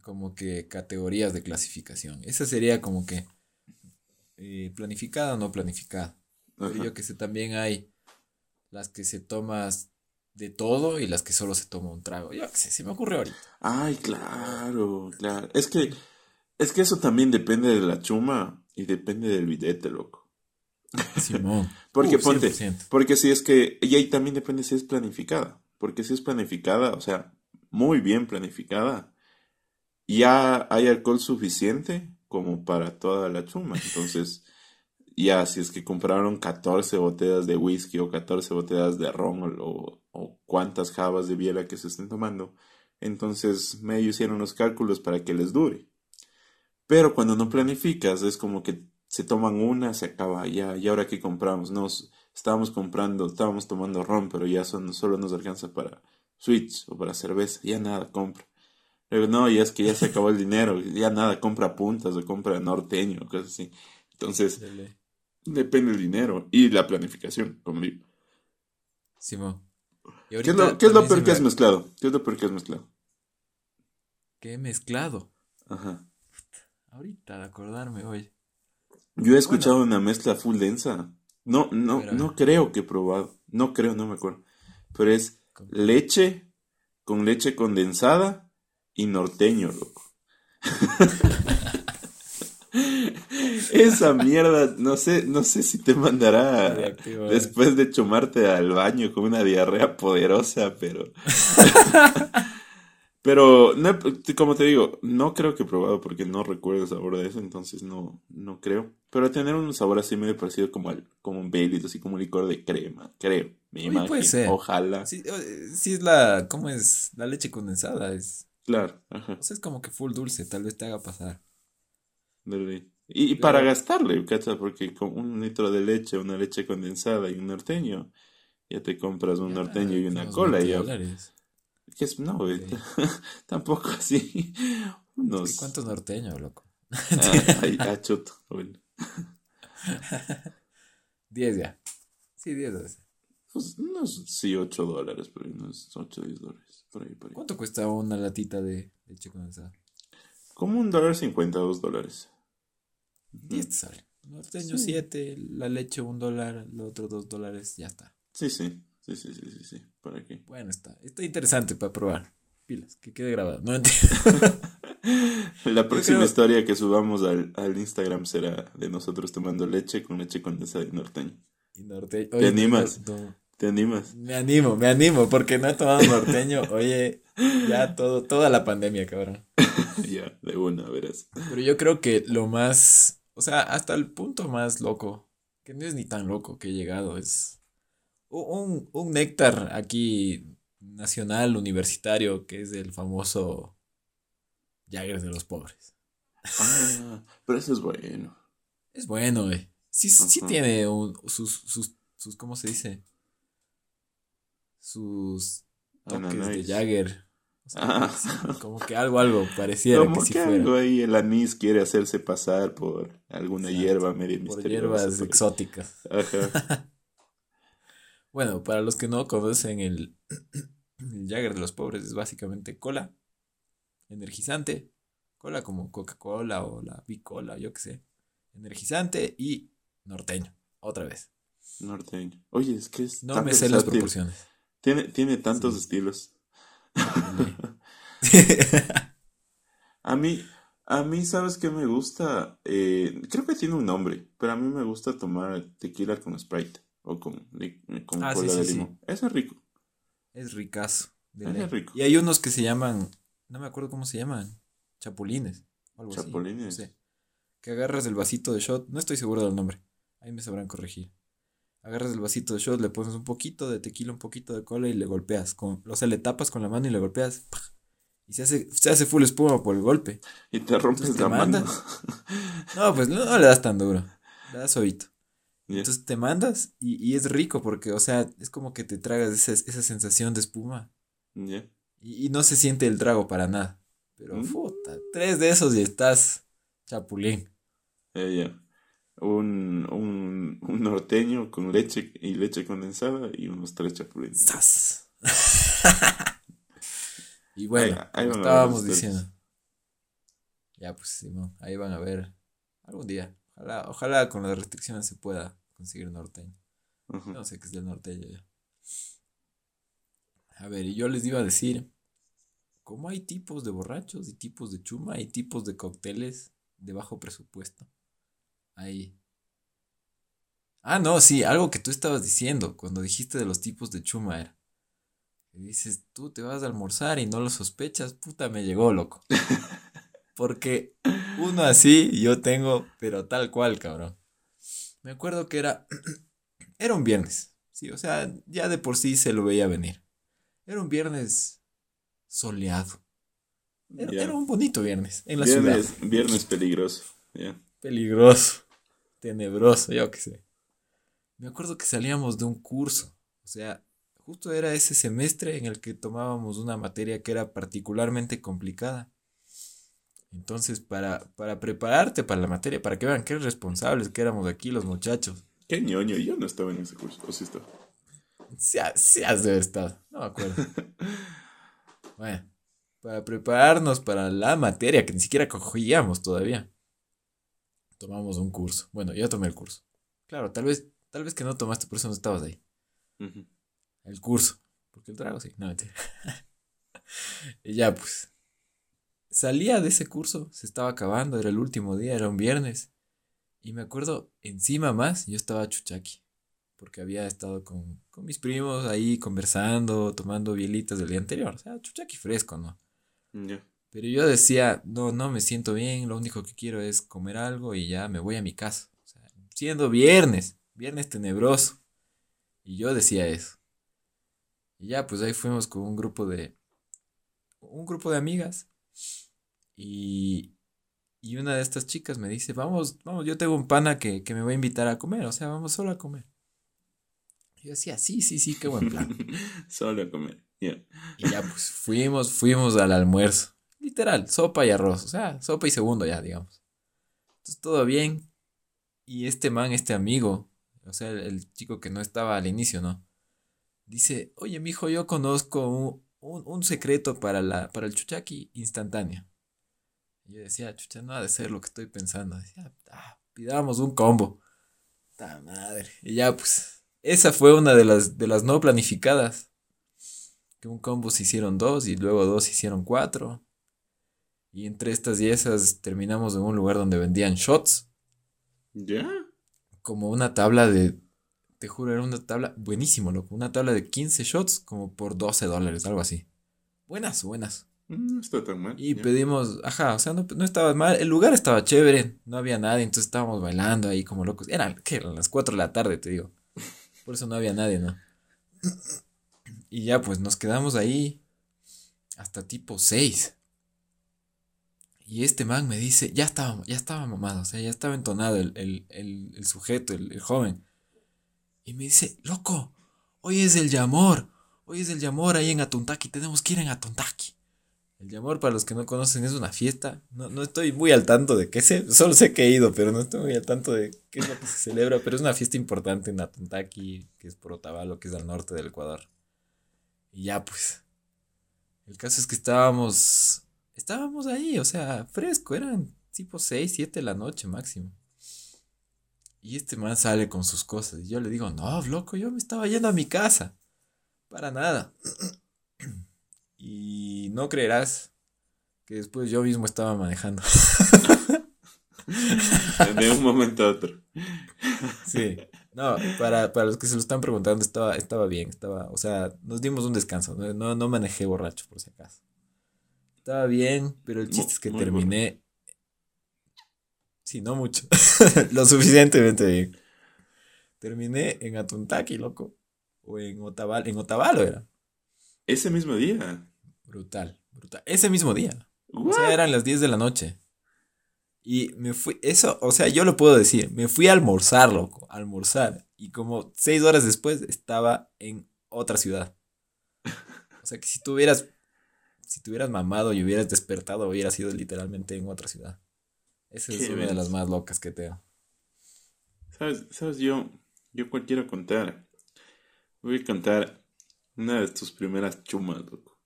[0.00, 2.22] como que categorías de clasificación.
[2.24, 3.26] Esa sería como que
[4.38, 6.16] eh, planificada o no planificada.
[6.56, 7.92] Pero yo que sé, también hay
[8.70, 9.90] las que se tomas
[10.32, 12.32] de todo y las que solo se toma un trago.
[12.32, 13.36] Yo que sé, se me ocurre ahorita.
[13.60, 15.48] Ay, claro, claro.
[15.52, 15.92] Es que,
[16.58, 20.30] es que eso también depende de la chuma y depende del billete, loco.
[21.20, 21.70] Simón.
[21.92, 22.88] Porque Uh, ponte, 100%.
[22.88, 25.63] porque si es que, y ahí también depende si es planificada.
[25.84, 27.34] Porque si es planificada, o sea,
[27.68, 29.14] muy bien planificada,
[30.08, 33.76] ya hay alcohol suficiente como para toda la chuma.
[33.76, 34.46] Entonces,
[35.14, 40.02] ya, si es que compraron 14 botellas de whisky o 14 botellas de ron o,
[40.10, 42.54] o cuántas jabas de biela que se estén tomando,
[43.02, 45.86] entonces medio hicieron los cálculos para que les dure.
[46.86, 51.06] Pero cuando no planificas, es como que se toman una, se acaba ya, y ahora
[51.06, 56.02] que compramos, nos estábamos comprando, estábamos tomando ron, pero ya son, solo nos alcanza para
[56.36, 58.46] switch o para cerveza, ya nada compra.
[59.10, 62.24] Luego, no, ya es que ya se acabó el dinero, ya nada compra puntas o
[62.24, 63.70] compra norteño, cosas así.
[64.12, 64.60] Entonces,
[65.44, 68.04] depende el dinero y la planificación conmigo.
[69.18, 69.62] Simón.
[70.28, 71.90] ¿Qué es lo, qué es lo peor que has mezclado?
[72.00, 72.88] ¿Qué es lo peor que has mezclado?
[74.40, 75.30] ¿Qué he mezclado?
[75.68, 76.04] Ajá.
[76.90, 78.30] Ahorita de acordarme hoy.
[79.16, 81.10] Yo he escuchado una mezcla full densa.
[81.44, 83.38] No, no, no creo que he probado.
[83.48, 84.42] No creo, no me acuerdo.
[84.96, 86.50] Pero es leche
[87.04, 88.50] con leche condensada
[88.94, 90.02] y norteño, loco.
[93.72, 96.70] Esa mierda, no sé, no sé si te mandará
[97.30, 101.12] después de chumarte al baño con una diarrea poderosa, pero
[103.24, 103.74] Pero,
[104.36, 107.38] como te digo, no creo que he probado porque no recuerdo el sabor de eso,
[107.38, 108.92] entonces no, no creo.
[109.08, 112.20] Pero tener un sabor así medio parecido como, al, como un Baileys, así como un
[112.20, 113.48] licor de crema, creo.
[113.70, 115.06] Me imagino, ojalá.
[115.06, 117.12] Sí, es la, ¿cómo es?
[117.16, 118.46] La leche condensada es.
[118.62, 119.38] Claro, ajá.
[119.40, 121.40] O sea, es como que full dulce, tal vez te haga pasar.
[123.08, 124.58] Y, para gastarle, ¿cachai?
[124.58, 128.12] Porque con un litro de leche, una leche condensada y un norteño,
[128.68, 130.82] ya te compras un norteño y una cola y ya.
[130.82, 131.16] Que
[131.98, 132.38] es, no,
[133.46, 134.52] tampoco así.
[135.16, 135.56] Unos...
[135.56, 136.64] ¿Cuántos norteños, loco?
[137.78, 138.78] ah, chuto, bueno.
[141.30, 141.80] 10 ya.
[142.36, 142.98] Sí, 10 dólares.
[143.52, 146.86] Pues unos, sí, 8 dólares, pero unos 8 10 dólares.
[146.90, 147.34] Por ahí, por ahí.
[147.34, 149.72] ¿Cuánto cuesta una latita de leche condensada?
[150.54, 152.28] Como un dólar cincuenta, dos dólares.
[153.32, 154.06] 10 te sale.
[154.24, 158.14] Norteño 7, la leche un dólar, lo otro 2 dólares, ya está.
[158.32, 158.82] Sí, sí.
[159.04, 159.82] Sí, sí, sí, sí, sí.
[160.00, 160.42] ¿Para aquí.
[160.46, 160.96] Bueno, está.
[161.02, 162.32] Está interesante para probar.
[162.64, 163.60] Pilas, que quede grabado.
[163.60, 163.72] No
[165.70, 170.40] La próxima historia que subamos al, al, Instagram será de nosotros tomando leche con leche
[170.40, 171.36] condensada y norteño.
[171.74, 172.30] Y norteño.
[172.30, 173.02] ¿Te animas?
[173.58, 174.14] ¿Te animas?
[174.14, 176.62] Me animo, me animo, porque no he tomado norteño.
[176.70, 177.22] Oye,
[177.68, 179.44] ya todo, toda la pandemia, cabrón.
[180.08, 181.28] ya, de una, verás.
[181.50, 185.28] Pero yo creo que lo más, o sea, hasta el punto más loco,
[185.62, 187.60] que no es ni tan loco que he llegado, es
[188.42, 193.76] un, un néctar aquí nacional, universitario, que es el famoso
[194.90, 195.94] Jagger de los pobres.
[196.60, 198.36] Ah, pero eso es bueno.
[198.92, 199.70] Es bueno, güey.
[199.90, 200.84] Sí, sí tiene
[201.26, 203.02] sus, sus, sus, ¿cómo se dice?
[204.80, 205.64] Sus
[206.06, 207.24] toques de Jagger.
[207.76, 208.14] Ah.
[208.60, 213.22] como que algo, algo pareciera como que, algo ahí el anís quiere hacerse pasar por
[213.28, 214.62] alguna hierba medio misteriosa.
[214.62, 216.00] Por hierbas exóticas.
[216.10, 216.90] Ajá.
[218.34, 220.16] Bueno, para los que no conocen el,
[220.98, 223.14] Jagger de los pobres es básicamente cola,
[224.08, 224.90] energizante,
[225.38, 228.02] cola como Coca-Cola o la Bicola, yo qué sé,
[228.52, 229.70] energizante y
[230.04, 231.30] norteño, otra vez.
[231.78, 232.44] Norteño.
[232.50, 234.34] Oye, es que es No me sé las proporciones.
[234.80, 236.34] Tiene, tiene tantos estilos.
[240.02, 240.44] a mí,
[240.86, 242.58] a mí, ¿sabes qué me gusta?
[242.64, 246.83] Eh, creo que tiene un nombre, pero a mí me gusta tomar tequila con Sprite
[247.04, 247.46] o con,
[248.06, 248.98] con ah, cola de limón.
[249.06, 249.62] Eso es rico.
[250.32, 251.10] Es ricazo.
[251.38, 251.92] es rico.
[251.94, 253.10] Y hay unos que se llaman,
[253.48, 254.60] no me acuerdo cómo se llaman,
[255.00, 255.64] chapulines.
[256.10, 256.92] chapulines.
[257.60, 259.80] Que agarras el vasito de shot, no estoy seguro del nombre,
[260.20, 261.12] ahí me sabrán corregir.
[261.82, 264.88] Agarras el vasito de shot, le pones un poquito de tequila, un poquito de cola
[264.88, 265.52] y le golpeas.
[265.52, 267.46] Con, o sea, le tapas con la mano y le golpeas.
[268.26, 270.18] Y se hace, se hace full espuma por el golpe.
[270.50, 271.62] Y te rompes la mano.
[272.74, 274.02] No, pues no, le das tan duro.
[274.54, 275.13] Le das suavito.
[275.68, 279.32] Entonces te mandas y, y, es rico porque, o sea, es como que te tragas
[279.32, 280.92] esa, esa sensación de espuma.
[281.34, 281.56] Y,
[282.00, 283.80] y, no se siente el trago para nada.
[284.16, 284.52] Pero, mm.
[284.52, 286.46] puta, tres de esos y estás
[286.86, 287.50] chapulín.
[288.14, 288.60] ya.
[289.20, 294.44] Un, un, un, norteño con leche y leche condensada y unos tres chapulines.
[294.44, 295.08] ¡Sas!
[297.56, 299.22] y bueno, estábamos diciendo.
[300.76, 302.34] Ya, pues, Simón, ahí van a ver
[302.82, 303.34] algún día.
[303.56, 306.54] Ojalá, ojalá con las restricciones se pueda conseguir norteño.
[307.26, 308.44] No sé qué es el norteño ya.
[310.56, 311.92] A ver, y yo les iba a decir,
[312.82, 317.18] ¿cómo hay tipos de borrachos y tipos de chuma y tipos de cócteles de bajo
[317.18, 317.86] presupuesto?
[318.74, 319.18] Ahí.
[320.82, 324.40] Ah, no, sí, algo que tú estabas diciendo cuando dijiste de los tipos de chuma
[324.40, 324.56] era.
[325.52, 329.22] Que dices, tú te vas a almorzar y no lo sospechas, puta, me llegó, loco.
[330.34, 330.96] Porque
[331.38, 334.16] uno así yo tengo, pero tal cual, cabrón.
[335.02, 335.86] Me acuerdo que era,
[336.78, 340.02] era un viernes, sí, o sea, ya de por sí se lo veía venir.
[340.66, 341.62] Era un viernes
[342.26, 343.04] soleado.
[343.96, 346.08] Era, un bonito viernes en la viernes, ciudad.
[346.08, 347.04] Viernes peligroso,
[347.80, 348.62] Peligroso,
[349.20, 350.44] tenebroso, yo qué sé.
[351.36, 353.84] Me acuerdo que salíamos de un curso, o sea,
[354.24, 359.12] justo era ese semestre en el que tomábamos una materia que era particularmente complicada.
[360.34, 364.72] Entonces, para, para prepararte para la materia, para que vean qué responsables que éramos aquí
[364.72, 365.44] los muchachos.
[365.68, 367.64] Qué ñoño, yo no estaba en ese curso, o sí estaba.
[368.58, 370.54] Sí, has de haber estado, no me acuerdo.
[372.18, 372.50] bueno,
[373.00, 376.70] para prepararnos para la materia que ni siquiera cogíamos todavía,
[377.98, 378.88] tomamos un curso.
[378.92, 379.82] Bueno, yo tomé el curso.
[380.26, 382.60] Claro, tal vez, tal vez que no tomaste, por eso no estabas ahí.
[384.04, 384.60] El curso.
[384.90, 385.92] Porque el trago sí, no mentira.
[387.64, 388.33] y ya pues
[389.34, 392.92] salía de ese curso, se estaba acabando, era el último día, era un viernes.
[393.60, 396.22] Y me acuerdo, encima más, yo estaba chuchaqui,
[396.76, 401.54] porque había estado con, mis primos ahí conversando, tomando bielitas del día anterior.
[401.54, 402.78] O sea, chuchaqui fresco, ¿no?
[403.90, 407.74] Pero yo decía, no, no me siento bien, lo único que quiero es comer algo
[407.74, 408.88] y ya me voy a mi casa.
[409.04, 409.22] O sea,
[409.54, 411.80] siendo viernes, viernes tenebroso.
[412.62, 413.58] Y yo decía eso.
[414.78, 416.56] Y ya, pues ahí fuimos con un grupo de,
[417.60, 418.68] un grupo de amigas
[419.76, 420.54] y,
[421.24, 424.42] y una de estas chicas me dice, vamos, vamos, yo tengo un pana que, me
[424.42, 426.26] va a invitar a comer, o sea, vamos solo a comer.
[427.56, 429.16] Y yo decía, sí, sí, sí, qué buen plan.
[429.70, 433.54] solo a comer, Y ya pues fuimos, fuimos al almuerzo.
[433.78, 436.62] Literal, sopa y arroz, o sea, sopa y segundo ya, digamos.
[437.38, 438.30] Entonces todo bien.
[439.06, 440.50] Y este man, este amigo,
[440.84, 443.02] o sea, el, chico que no estaba al inicio, ¿no?
[443.86, 449.24] Dice, oye, mijo, yo conozco un, un, secreto para, la, para el chuchaqui instantáneo.
[450.24, 452.36] Y yo decía, chucha, no ha de ser lo que estoy pensando.
[452.36, 454.40] Decía, ah, pidamos un combo.
[455.16, 455.88] ¡Ta madre!
[456.02, 459.50] Y ya, pues, esa fue una de las, de las no planificadas.
[460.60, 463.44] Que un combo se hicieron dos y luego dos se hicieron cuatro.
[464.50, 467.90] Y entre estas y esas terminamos en un lugar donde vendían shots.
[468.72, 469.06] ¿Ya?
[469.82, 470.98] Como una tabla de.
[471.58, 473.34] Te juro, era una tabla buenísimo, loco.
[473.34, 476.26] Una tabla de 15 shots como por 12 dólares, algo así.
[476.86, 477.66] Buenas, buenas.
[477.88, 478.74] Mm, no está tan mal.
[478.78, 480.96] Y pedimos, ajá, o sea, no, no, estaba mal.
[480.96, 484.48] El lugar estaba chévere, no había nadie, entonces estábamos bailando ahí como locos.
[484.48, 484.96] Eran, ¿qué?
[484.96, 486.30] Eran las 4 de la tarde, te digo.
[487.04, 487.96] Por eso no había nadie, ¿no?
[489.70, 491.20] Y ya, pues nos quedamos ahí
[492.16, 493.36] hasta tipo 6.
[495.06, 498.36] Y este man me dice, ya estaba, ya estaba mamado, o sea, ya estaba entonado
[498.36, 500.64] el, el, el, el sujeto, el, joven.
[501.64, 502.74] Y me dice, loco,
[503.20, 504.28] hoy es el Yamor,
[504.64, 507.34] hoy es el Yamor ahí en Atuntaki, tenemos que ir en Atuntaki.
[508.00, 510.02] El Yamor, para los que no conocen, es una fiesta.
[510.10, 512.92] No, no estoy muy al tanto de qué sé, solo sé que he ido, pero
[512.92, 514.98] no estoy muy al tanto de qué es lo que se celebra.
[515.02, 518.54] Pero es una fiesta importante en Atontaki, que es por Otavalo, que es al norte
[518.54, 519.08] del Ecuador.
[520.12, 520.82] Y ya, pues.
[521.86, 523.42] El caso es que estábamos.
[523.74, 527.90] Estábamos ahí, o sea, fresco, eran tipo 6, 7 de la noche máximo.
[529.44, 531.00] Y este man sale con sus cosas.
[531.00, 533.54] Y yo le digo, no, loco, yo me estaba yendo a mi casa.
[534.28, 534.90] Para nada.
[536.56, 538.10] Y no creerás
[538.86, 540.42] que después yo mismo estaba manejando.
[542.96, 544.00] De un momento a otro.
[545.06, 545.36] Sí.
[545.74, 549.60] No, para, los que se lo están preguntando, estaba, estaba bien, estaba, o sea, nos
[549.60, 552.22] dimos un descanso, no, no manejé borracho por si acaso.
[553.18, 555.43] Estaba bien, pero el chiste es que terminé.
[557.24, 557.86] Sí, no mucho.
[558.52, 559.76] lo suficientemente bien.
[560.78, 562.54] Terminé en Atuntaki, loco.
[563.02, 564.66] O en Otavalo, en Otavalo era.
[565.46, 566.46] Ese mismo día.
[566.84, 567.82] Brutal, brutal.
[567.86, 568.68] Ese mismo día.
[568.92, 570.38] O sea, eran las 10 de la noche.
[571.42, 575.06] Y me fui, eso, o sea, yo lo puedo decir, me fui a almorzar, loco,
[575.10, 575.86] a almorzar.
[575.96, 579.36] Y como seis horas después estaba en otra ciudad.
[580.62, 581.46] O sea que si tuvieras,
[582.26, 585.78] si tuvieras mamado y hubieras despertado, hubieras sido literalmente en otra ciudad.
[586.54, 588.22] Esa es una de las más locas que tengo.
[589.58, 589.86] ¿Sabes?
[589.90, 590.18] ¿Sabes?
[590.18, 590.52] Yo,
[590.92, 592.06] yo quiero contar.
[593.02, 593.84] Voy a contar
[594.36, 596.16] una de tus primeras chumas, loco.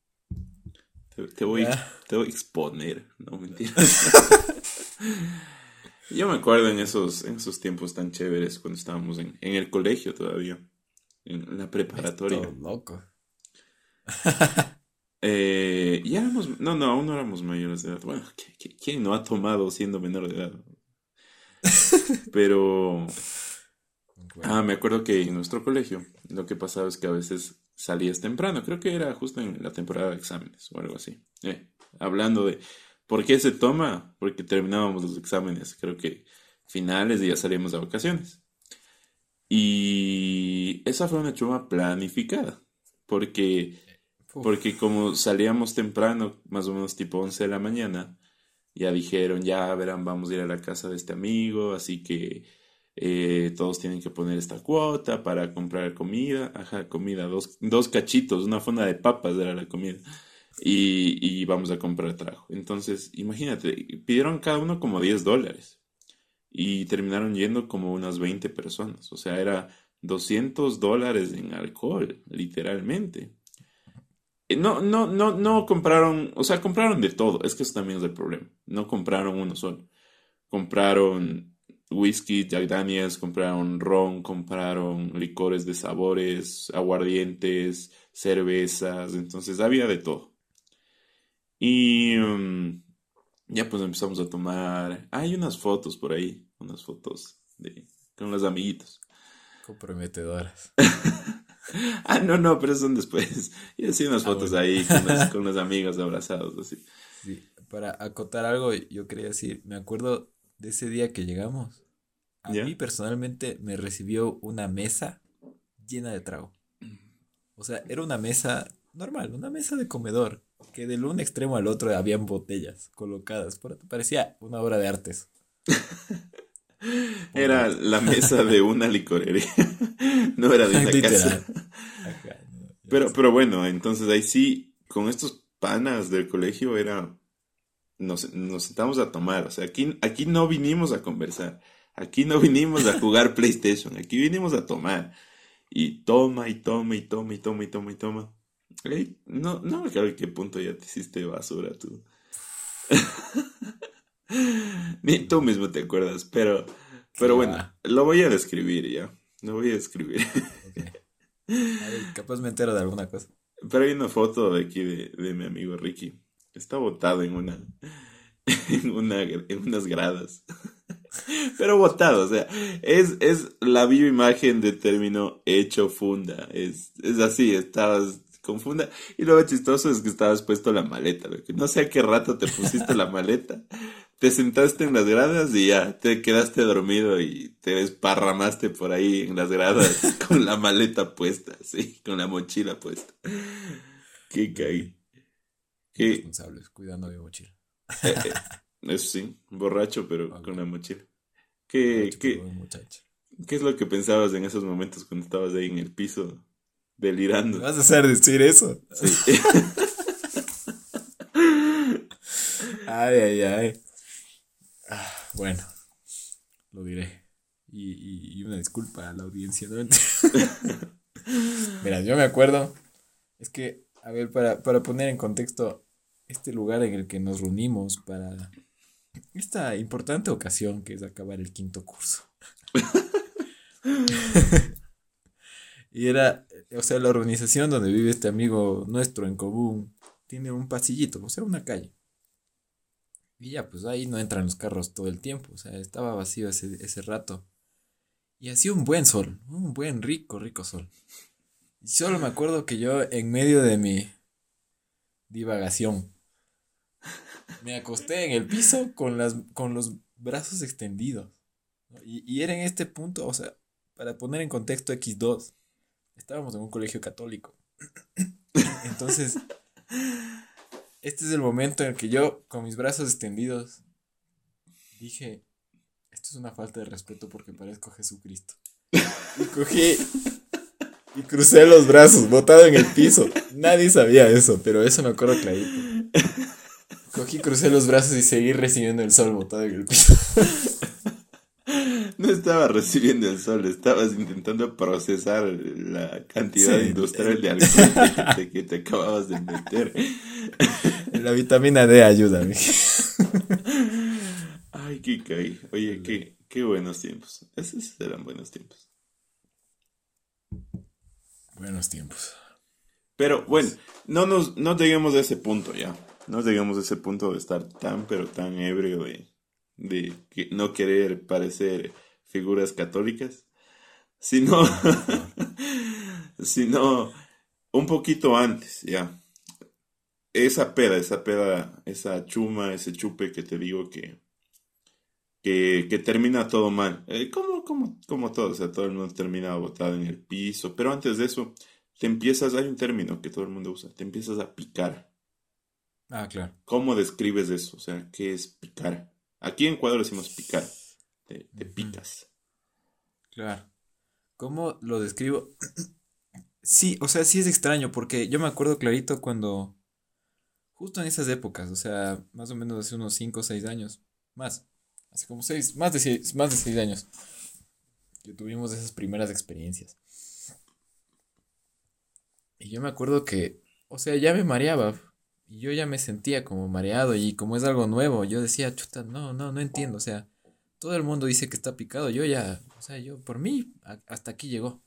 [1.34, 1.66] Te, voy,
[2.06, 3.72] te voy a exponer, no mentira.
[6.10, 9.70] Yo me acuerdo en esos, en esos tiempos tan chéveres cuando estábamos en, en el
[9.70, 10.62] colegio todavía,
[11.24, 12.42] en la preparatoria.
[12.42, 13.02] Todo loco.
[15.22, 18.00] eh, ya éramos, no, no, aún no éramos mayores de edad.
[18.02, 18.24] Bueno,
[18.82, 20.52] ¿quién no ha tomado siendo menor de edad?
[22.32, 23.06] Pero,
[24.42, 28.20] ah, me acuerdo que en nuestro colegio lo que pasaba es que a veces salías
[28.20, 28.62] temprano.
[28.62, 31.22] Creo que era justo en la temporada de exámenes o algo así.
[31.42, 32.58] Eh, hablando de
[33.06, 36.24] por qué se toma, porque terminábamos los exámenes, creo que
[36.66, 38.42] finales y ya salíamos a vacaciones.
[39.48, 42.62] Y esa fue una chuma planificada,
[43.06, 43.80] porque,
[44.34, 48.18] Porque como salíamos temprano, más o menos tipo 11 de la mañana,
[48.74, 52.44] ya dijeron, ya verán, vamos a ir a la casa de este amigo, así que
[52.96, 58.44] eh, todos tienen que poner esta cuota para comprar comida, ajá, comida, dos, dos cachitos,
[58.44, 59.98] una fonda de papas era la comida,
[60.60, 62.46] y, y vamos a comprar trago.
[62.50, 63.72] Entonces, imagínate,
[64.06, 65.80] pidieron cada uno como 10 dólares
[66.50, 69.68] y terminaron yendo como unas 20 personas, o sea, era
[70.02, 73.37] 200 dólares en alcohol, literalmente.
[74.48, 77.98] Eh, No, no, no, no compraron, o sea, compraron de todo, es que eso también
[77.98, 79.88] es el problema, no compraron uno solo.
[80.48, 81.56] Compraron
[81.90, 90.32] whisky, Jack Daniels, compraron ron, compraron licores de sabores, aguardientes, cervezas, entonces había de todo.
[91.58, 92.82] Y mm,
[93.48, 98.44] ya pues empezamos a tomar, hay unas fotos por ahí, unas fotos de, con los
[98.44, 99.00] amiguitos.
[99.66, 100.72] comprometedoras.
[102.04, 103.52] Ah, no, no, pero son después.
[103.76, 104.58] Y así unas Ah, fotos bueno.
[104.62, 106.82] ahí con los, con los amigos abrazados, así.
[107.22, 111.84] Sí, para acotar algo, yo quería decir, me acuerdo de ese día que llegamos.
[112.42, 112.64] A ¿Ya?
[112.64, 115.20] mí personalmente me recibió una mesa
[115.86, 116.54] llena de trago.
[117.56, 121.66] O sea, era una mesa normal, una mesa de comedor, que del un extremo al
[121.66, 123.60] otro habían botellas colocadas.
[123.88, 125.28] Parecía una obra de artes.
[127.34, 129.52] Era la mesa de una licorería,
[130.36, 131.44] no era de una casa.
[132.90, 137.14] Pero, pero bueno, entonces ahí sí, con estos panas del colegio era,
[137.98, 141.60] nos, nos sentamos a tomar, o sea, aquí, aquí no vinimos a conversar,
[141.94, 145.12] aquí no vinimos a jugar PlayStation, aquí vinimos a tomar.
[145.70, 148.34] Y toma, y toma, y toma, y toma, y toma, y toma.
[149.26, 152.02] No, no me acuerdo en qué punto ya te hiciste basura tú.
[155.02, 156.66] Ni tú mismo te acuerdas, pero,
[157.18, 157.78] pero bueno, va.
[157.84, 159.18] lo voy a describir ya.
[159.42, 160.20] Lo voy a describir.
[160.68, 160.98] Ok.
[161.48, 163.28] A ver, capaz me entero de alguna cosa.
[163.70, 166.20] Pero hay una foto de aquí de, de mi amigo Ricky.
[166.54, 167.58] Está botado en una,
[168.68, 170.44] en una, en unas gradas.
[171.58, 172.46] Pero botado, o sea,
[172.82, 176.48] es, es la viva imagen de término hecho funda.
[176.52, 178.88] Es, es así, estabas con funda.
[179.16, 181.28] Y lo chistoso es que estabas puesto la maleta.
[181.54, 183.62] No sé a qué rato te pusiste la maleta.
[184.18, 189.22] Te sentaste en las gradas y ya te quedaste dormido y te desparramaste por ahí
[189.22, 193.14] en las gradas con la maleta puesta, sí, con la mochila puesta.
[194.28, 194.94] Qué caí.
[195.92, 197.50] Qué, Responsables, cuidando mi mochila.
[198.02, 198.32] eh, eh,
[198.82, 201.02] eso sí, borracho, pero con la mochila.
[201.68, 203.02] ¿Qué, qué, muchacho.
[203.46, 206.44] qué es lo que pensabas en esos momentos cuando estabas ahí en el piso
[206.96, 207.58] delirando?
[207.58, 208.80] ¿Me vas a hacer decir eso?
[208.92, 209.32] Sí.
[212.86, 213.82] Ay, ay, ay.
[214.88, 215.62] Ah, bueno,
[216.72, 217.24] lo diré.
[217.70, 219.68] Y, y- y una disculpa a la audiencia.
[219.68, 219.84] ¿no?
[221.84, 222.74] Mira, yo me acuerdo.
[223.38, 225.84] Es que, a ver, para, para poner en contexto
[226.28, 228.50] este lugar en el que nos reunimos para
[229.34, 232.24] esta importante ocasión que es acabar el quinto curso.
[235.90, 236.46] Y era,
[236.76, 239.94] o sea, la organización donde vive este amigo nuestro en común
[240.26, 241.94] tiene un pasillito, o sea, una calle.
[243.38, 246.48] Y ya, pues ahí no entran los carros todo el tiempo, o sea, estaba vacío
[246.48, 247.44] ese, ese rato.
[248.40, 250.88] Y hacía un buen sol, un buen rico, rico sol.
[251.80, 254.12] Y solo me acuerdo que yo, en medio de mi
[255.28, 256.12] divagación,
[257.62, 261.30] me acosté en el piso con, las, con los brazos extendidos.
[262.04, 263.56] Y, y era en este punto, o sea,
[263.94, 265.52] para poner en contexto X2,
[266.16, 267.54] estábamos en un colegio católico.
[268.84, 269.36] Entonces,
[271.08, 273.82] este es el momento en el que yo, con mis brazos extendidos,
[275.00, 275.42] dije,
[276.10, 278.54] esto es una falta de respeto porque parezco Jesucristo.
[278.92, 279.96] Y cogí
[281.14, 283.26] y crucé los brazos, botado en el piso.
[283.54, 285.70] Nadie sabía eso, pero eso me acuerdo clarito.
[287.12, 290.14] Cogí, crucé los brazos y seguí recibiendo el sol botado en el piso.
[292.48, 296.86] No estabas recibiendo el sol, estabas intentando procesar la cantidad Sí.
[296.86, 299.92] industrial de alcohol que te, que te acababas de meter.
[301.12, 302.46] La vitamina D ayuda.
[304.72, 305.60] Ay, qué caí.
[305.72, 307.46] Oye, qué, qué buenos tiempos.
[307.54, 308.88] Esos eran buenos tiempos.
[311.58, 312.32] Buenos tiempos.
[313.16, 313.68] Pero bueno,
[314.06, 315.94] no nos no lleguemos a ese punto ya.
[316.28, 319.26] No lleguemos a ese punto de estar tan, pero tan ebrio de,
[319.76, 321.92] de que no querer parecer
[322.28, 323.46] figuras católicas,
[324.18, 324.62] sino,
[326.38, 327.12] sino
[327.72, 329.20] un poquito antes, ya.
[330.32, 334.20] Esa peda, esa peda, esa chuma, ese chupe que te digo que,
[335.42, 337.04] que, que termina todo mal.
[337.08, 340.76] Eh, como, como, como todo, o sea, todo el mundo termina botado en el piso,
[340.76, 341.54] pero antes de eso,
[341.98, 345.10] te empiezas, hay un término que todo el mundo usa, te empiezas a picar.
[346.10, 346.54] Ah, claro.
[346.64, 347.76] ¿Cómo describes eso?
[347.76, 349.12] O sea, ¿qué es picar?
[349.40, 350.64] Aquí en Ecuador decimos picar,
[351.28, 352.28] te, te picas.
[353.30, 353.70] Claro.
[354.36, 355.50] ¿Cómo lo describo?
[356.62, 359.76] sí, o sea, sí es extraño, porque yo me acuerdo clarito cuando,
[360.74, 364.02] justo en esas épocas, o sea, más o menos hace unos 5 o 6 años,
[364.34, 364.66] más,
[365.10, 367.08] hace como 6, más de 6 más de seis años,
[368.22, 369.96] que tuvimos esas primeras experiencias.
[372.58, 375.00] Y yo me acuerdo que, o sea, ya me mareaba.
[375.46, 379.02] Y yo ya me sentía como mareado y como es algo nuevo, yo decía, chuta,
[379.02, 379.96] no, no, no entiendo.
[379.96, 380.28] O sea,
[380.78, 382.10] todo el mundo dice que está picado.
[382.10, 383.74] Yo ya, o sea, yo, por mí,
[384.06, 384.82] hasta aquí llegó.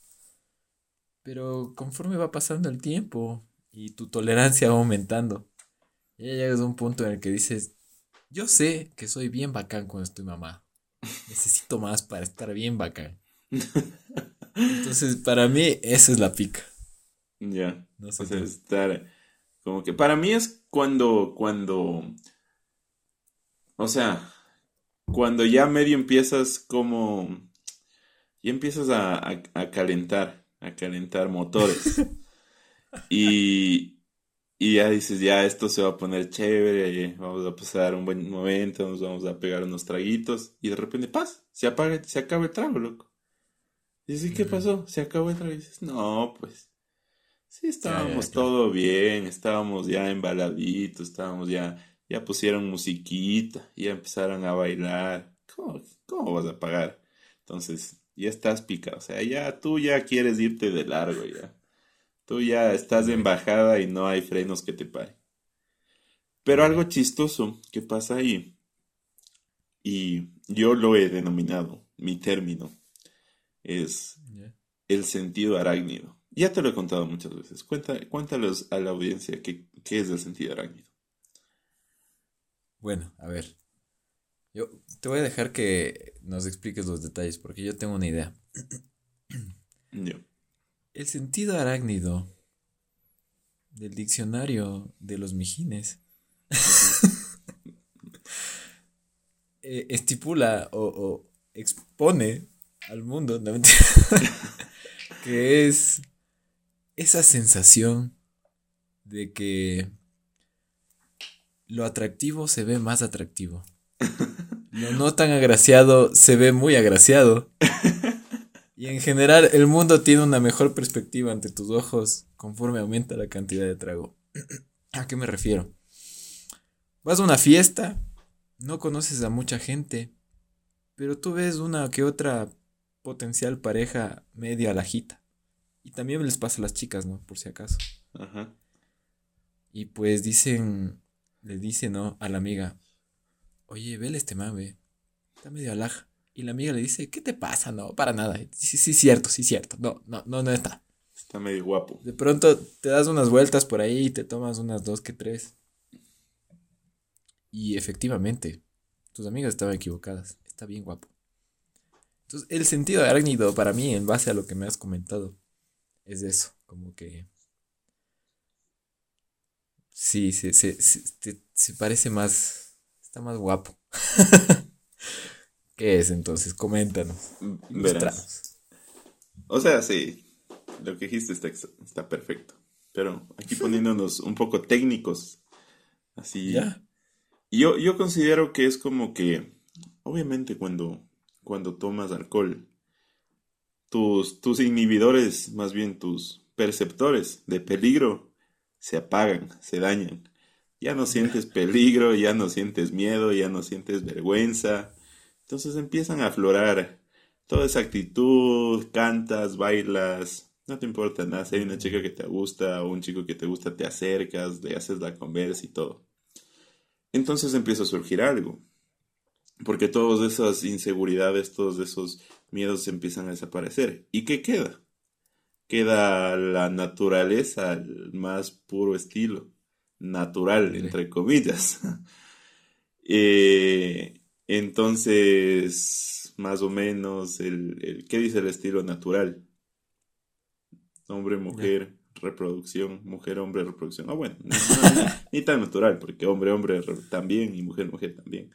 [1.23, 5.47] Pero conforme va pasando el tiempo y tu tolerancia va aumentando,
[6.17, 7.75] ya llegas a un punto en el que dices,
[8.29, 10.63] yo sé que soy bien bacán cuando estoy mamá.
[11.29, 13.19] Necesito más para estar bien bacán.
[14.55, 16.61] Entonces, para mí, esa es la pica.
[17.39, 17.87] Ya.
[17.97, 18.43] No sé.
[18.43, 19.05] estar.
[19.63, 21.33] Como que para mí es cuando.
[21.35, 22.03] Cuando.
[23.75, 24.33] O sea.
[25.13, 27.49] Cuando ya medio empiezas como.
[28.43, 30.47] Ya empiezas a, a, calentar.
[30.59, 32.01] A calentar motores.
[33.09, 33.97] y.
[34.57, 38.29] Y ya dices, ya esto se va a poner chévere, vamos a pasar un buen
[38.29, 42.43] momento, nos vamos a pegar unos traguitos, y de repente, paz, se apaga, se acaba
[42.43, 43.11] el trago, loco.
[44.05, 44.85] Y dices, ¿qué pasó?
[44.85, 45.51] Se acabó el trago.
[45.51, 46.71] Y dices, no, pues,
[47.51, 54.53] Sí, estábamos todo bien, estábamos ya embaladitos, estábamos ya, ya pusieron musiquita, ya empezaron a
[54.53, 55.33] bailar.
[55.55, 57.01] ¿Cómo, cómo vas a pagar?
[57.39, 61.55] Entonces, ya estás picado, o sea, ya tú ya quieres irte de largo ya.
[62.25, 65.15] Tú ya estás de embajada y no hay frenos que te paren.
[66.43, 68.57] Pero algo chistoso que pasa ahí,
[69.83, 72.77] y yo lo he denominado, mi término,
[73.63, 74.19] es
[74.87, 76.17] el sentido arácnido.
[76.29, 77.63] Ya te lo he contado muchas veces.
[77.63, 80.90] cuéntales a la audiencia qué, es el sentido arácnido.
[82.81, 83.57] Bueno, a ver.
[84.53, 84.69] Yo
[84.99, 88.35] te voy a dejar que nos expliques los detalles porque yo tengo una idea.
[89.91, 90.15] Yo.
[90.93, 92.27] El sentido arácnido
[93.69, 95.99] del diccionario de los mijines
[99.61, 102.49] eh, estipula o, expone
[102.89, 103.41] al mundo
[105.23, 106.01] que es
[106.95, 108.17] esa sensación
[109.03, 109.91] de que
[111.71, 113.63] lo atractivo se ve más atractivo.
[114.71, 117.49] Lo no tan agraciado se ve muy agraciado.
[118.75, 123.27] Y en general el mundo tiene una mejor perspectiva ante tus ojos conforme aumenta la
[123.27, 124.17] cantidad de trago.
[124.91, 125.73] ¿A qué me refiero?
[127.03, 128.03] Vas a una fiesta,
[128.57, 130.13] no conoces a mucha gente,
[130.95, 132.49] pero tú ves una que otra
[133.01, 135.23] potencial pareja medio alajita.
[135.83, 137.25] Y también les pasa a las chicas, ¿no?
[137.25, 137.77] Por si acaso.
[138.13, 138.53] Ajá.
[139.71, 141.00] Y pues dicen,
[141.41, 142.17] le dicen, ¿no?
[142.19, 142.79] A la amiga,
[143.65, 144.77] oye, vele este man, ve.
[145.35, 146.07] Está medio alaja.
[146.33, 147.71] Y la amiga le dice, ¿qué te pasa?
[147.71, 148.39] No, para nada.
[148.51, 149.75] Sí, sí, cierto, sí, cierto.
[149.79, 150.83] No, no, no, no está.
[151.15, 151.99] Está medio guapo.
[152.03, 155.55] De pronto te das unas vueltas por ahí y te tomas unas dos que tres.
[157.51, 158.61] Y efectivamente,
[159.13, 160.37] tus amigas estaban equivocadas.
[160.45, 161.07] Está bien guapo.
[162.23, 165.37] Entonces, el sentido arácnido para mí, en base a lo que me has comentado,
[166.05, 167.27] es eso, como que...
[170.03, 173.77] Sí, se, se, parece más, está más guapo.
[175.75, 176.55] ¿Qué es entonces?
[176.55, 177.35] Coméntanos.
[177.69, 178.59] Verás.
[179.45, 180.25] O sea, sí,
[180.83, 182.55] lo que dijiste está, está perfecto.
[182.91, 185.43] Pero aquí poniéndonos un poco técnicos,
[186.15, 186.53] así.
[186.53, 186.83] ¿Ya?
[187.51, 189.53] Yo, yo considero que es como que,
[190.01, 191.07] obviamente cuando,
[191.43, 192.67] cuando tomas alcohol,
[193.89, 198.30] tus, tus inhibidores, más bien tus perceptores de peligro,
[198.81, 200.27] se apagan, se dañan.
[200.81, 204.91] Ya no sientes peligro, ya no sientes miedo, ya no sientes vergüenza.
[205.41, 206.99] Entonces empiezan a aflorar
[207.45, 211.45] toda esa actitud, cantas, bailas, no te importa nada.
[211.45, 214.63] Si hay una chica que te gusta o un chico que te gusta, te acercas,
[214.63, 216.03] le haces la conversa y todo.
[217.13, 218.59] Entonces empieza a surgir algo.
[219.63, 222.19] Porque todas esas inseguridades, todos esos
[222.49, 224.07] miedos empiezan a desaparecer.
[224.11, 224.81] ¿Y qué queda?
[225.71, 229.49] Queda la naturaleza al más puro estilo,
[229.99, 231.79] natural, entre comillas.
[233.13, 239.43] Eh, entonces, más o menos, el, ¿qué dice el estilo natural?
[241.07, 244.09] Hombre, mujer, reproducción, mujer, hombre, reproducción.
[244.09, 244.35] Ah, bueno,
[245.31, 248.51] ni tan natural, porque hombre, hombre también y mujer, mujer también.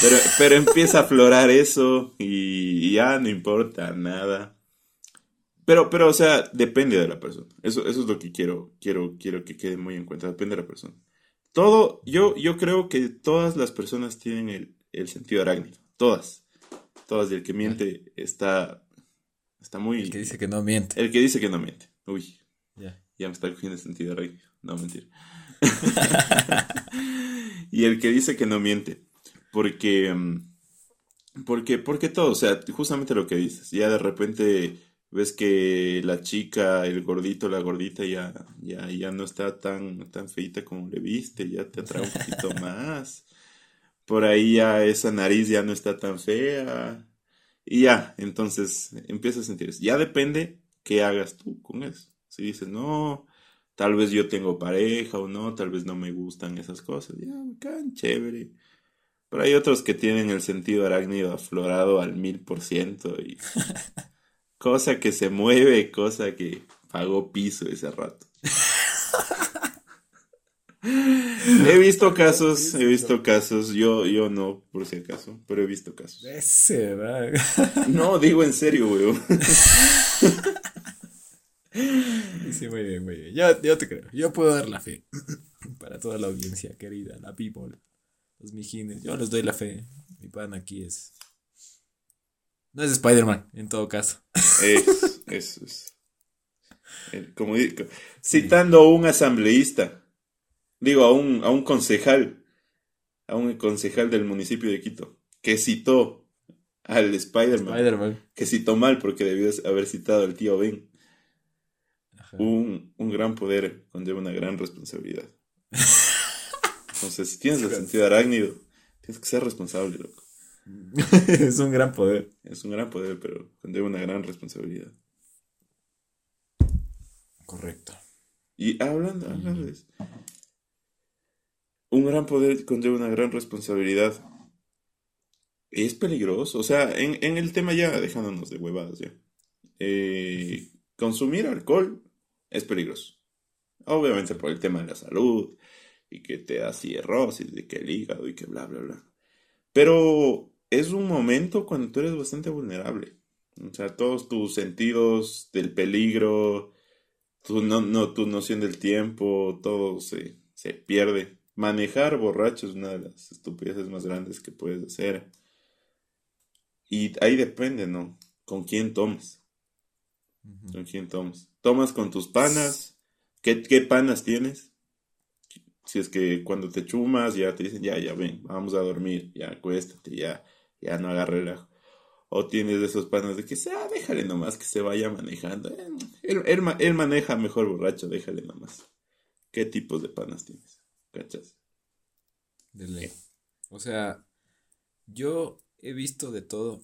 [0.00, 4.55] Pero, pero empieza a aflorar eso y ya no importa nada.
[5.66, 7.48] Pero, pero, o sea, depende de la persona.
[7.60, 10.28] Eso, eso es lo que quiero, quiero, quiero que quede muy en cuenta.
[10.28, 10.94] Depende de la persona.
[11.52, 15.76] Todo, yo, yo creo que todas las personas tienen el, el sentido arácnido.
[15.96, 16.44] Todas.
[17.08, 17.32] Todas.
[17.32, 18.86] Y el que miente está,
[19.60, 20.02] está muy...
[20.02, 21.00] El que dice que no miente.
[21.00, 21.90] El que dice que no miente.
[22.06, 22.38] Uy.
[23.18, 24.44] Ya me está cogiendo el sentido arácnido.
[24.62, 25.10] No, mentir.
[27.72, 29.04] y el que dice que no miente.
[29.50, 33.70] Porque, mm, porque, porque todo, o sea, justamente lo que dices.
[33.70, 34.76] Ya de repente
[35.16, 40.28] ves que la chica, el gordito, la gordita ya, ya, ya no está tan, tan
[40.28, 43.26] feita como le viste, ya te atrae un poquito más.
[44.04, 47.08] Por ahí ya esa nariz ya no está tan fea.
[47.64, 49.80] Y ya, entonces empiezas a sentir eso.
[49.82, 52.10] Ya depende qué hagas tú con eso.
[52.28, 53.26] Si dices, no,
[53.74, 57.16] tal vez yo tengo pareja o no, tal vez no me gustan esas cosas.
[57.18, 58.52] Ya, can chévere.
[59.28, 63.38] Pero hay otros que tienen el sentido arácnido aflorado al mil por ciento y
[64.58, 68.26] cosa que se mueve, cosa que pagó piso ese rato.
[70.82, 75.94] he visto casos, he visto casos, yo, yo no, por si acaso, pero he visto
[75.94, 76.24] casos.
[76.24, 77.32] Ese, ¿verdad?
[77.88, 79.22] no, digo en serio, weón.
[82.52, 83.34] Sí, muy bien, muy bien.
[83.34, 84.08] Yo, yo te creo.
[84.12, 85.04] Yo puedo dar la fe.
[85.78, 87.76] Para toda la audiencia querida, la people,
[88.38, 89.02] los mijines.
[89.02, 89.84] Yo les doy la fe.
[90.20, 91.12] Mi pan aquí es.
[92.76, 94.18] No es Spider-Man, en todo caso.
[94.34, 95.96] Es, eso es.
[97.34, 97.54] Como,
[98.22, 100.04] citando a un asambleísta,
[100.78, 102.44] digo, a un, a un concejal,
[103.28, 106.28] a un concejal del municipio de Quito, que citó
[106.84, 107.72] al Spider-Man.
[108.34, 110.90] que citó mal porque debió haber citado al tío Ben.
[112.32, 115.24] Un, un, gran poder conlleva una gran responsabilidad.
[116.92, 118.54] Entonces, si tienes el sentido arácnido,
[119.00, 120.25] tienes que ser responsable, loco.
[121.28, 122.30] es un gran poder.
[122.42, 124.92] Es un gran poder, pero conlleva una gran responsabilidad.
[127.44, 127.92] Correcto.
[128.56, 129.74] Y hablando, hablando de
[131.90, 134.14] un gran poder conlleva una gran responsabilidad.
[135.70, 139.12] Es peligroso, o sea, en, en el tema ya dejándonos de huevadas ya.
[139.78, 142.02] Eh, consumir alcohol
[142.50, 143.14] es peligroso.
[143.84, 145.56] Obviamente por el tema de la salud
[146.10, 149.04] y que te da cirrosis, de que el hígado y que bla, bla, bla.
[149.72, 153.16] Pero es un momento cuando tú eres bastante vulnerable.
[153.64, 156.74] O sea, todos tus sentidos del peligro,
[157.42, 161.38] tu, no, tu noción del tiempo, todo se, se pierde.
[161.54, 165.30] Manejar borracho es una de las estupideces más grandes que puedes hacer.
[166.88, 168.18] Y ahí depende, ¿no?
[168.44, 169.42] Con quién tomas.
[170.72, 171.48] ¿Con quién tomas?
[171.60, 172.98] ¿Tomas con tus panas?
[173.40, 174.72] ¿Qué, ¿Qué, panas tienes?
[175.84, 179.32] Si es que cuando te chumas ya te dicen, ya, ya ven, vamos a dormir,
[179.34, 180.44] ya acuéstate, ya,
[180.80, 181.68] ya no agarre relajo.
[182.28, 185.70] O tienes de esos panas de que, ah, déjale nomás que se vaya manejando.
[185.70, 185.88] Eh,
[186.22, 186.42] él,
[186.78, 188.90] él, maneja mejor borracho, déjale nomás.
[189.52, 190.80] ¿Qué tipos de panas tienes?
[191.12, 191.56] ¿Cachas?
[192.72, 193.12] De ley.
[193.70, 194.24] O sea,
[195.06, 196.82] yo he visto de todo.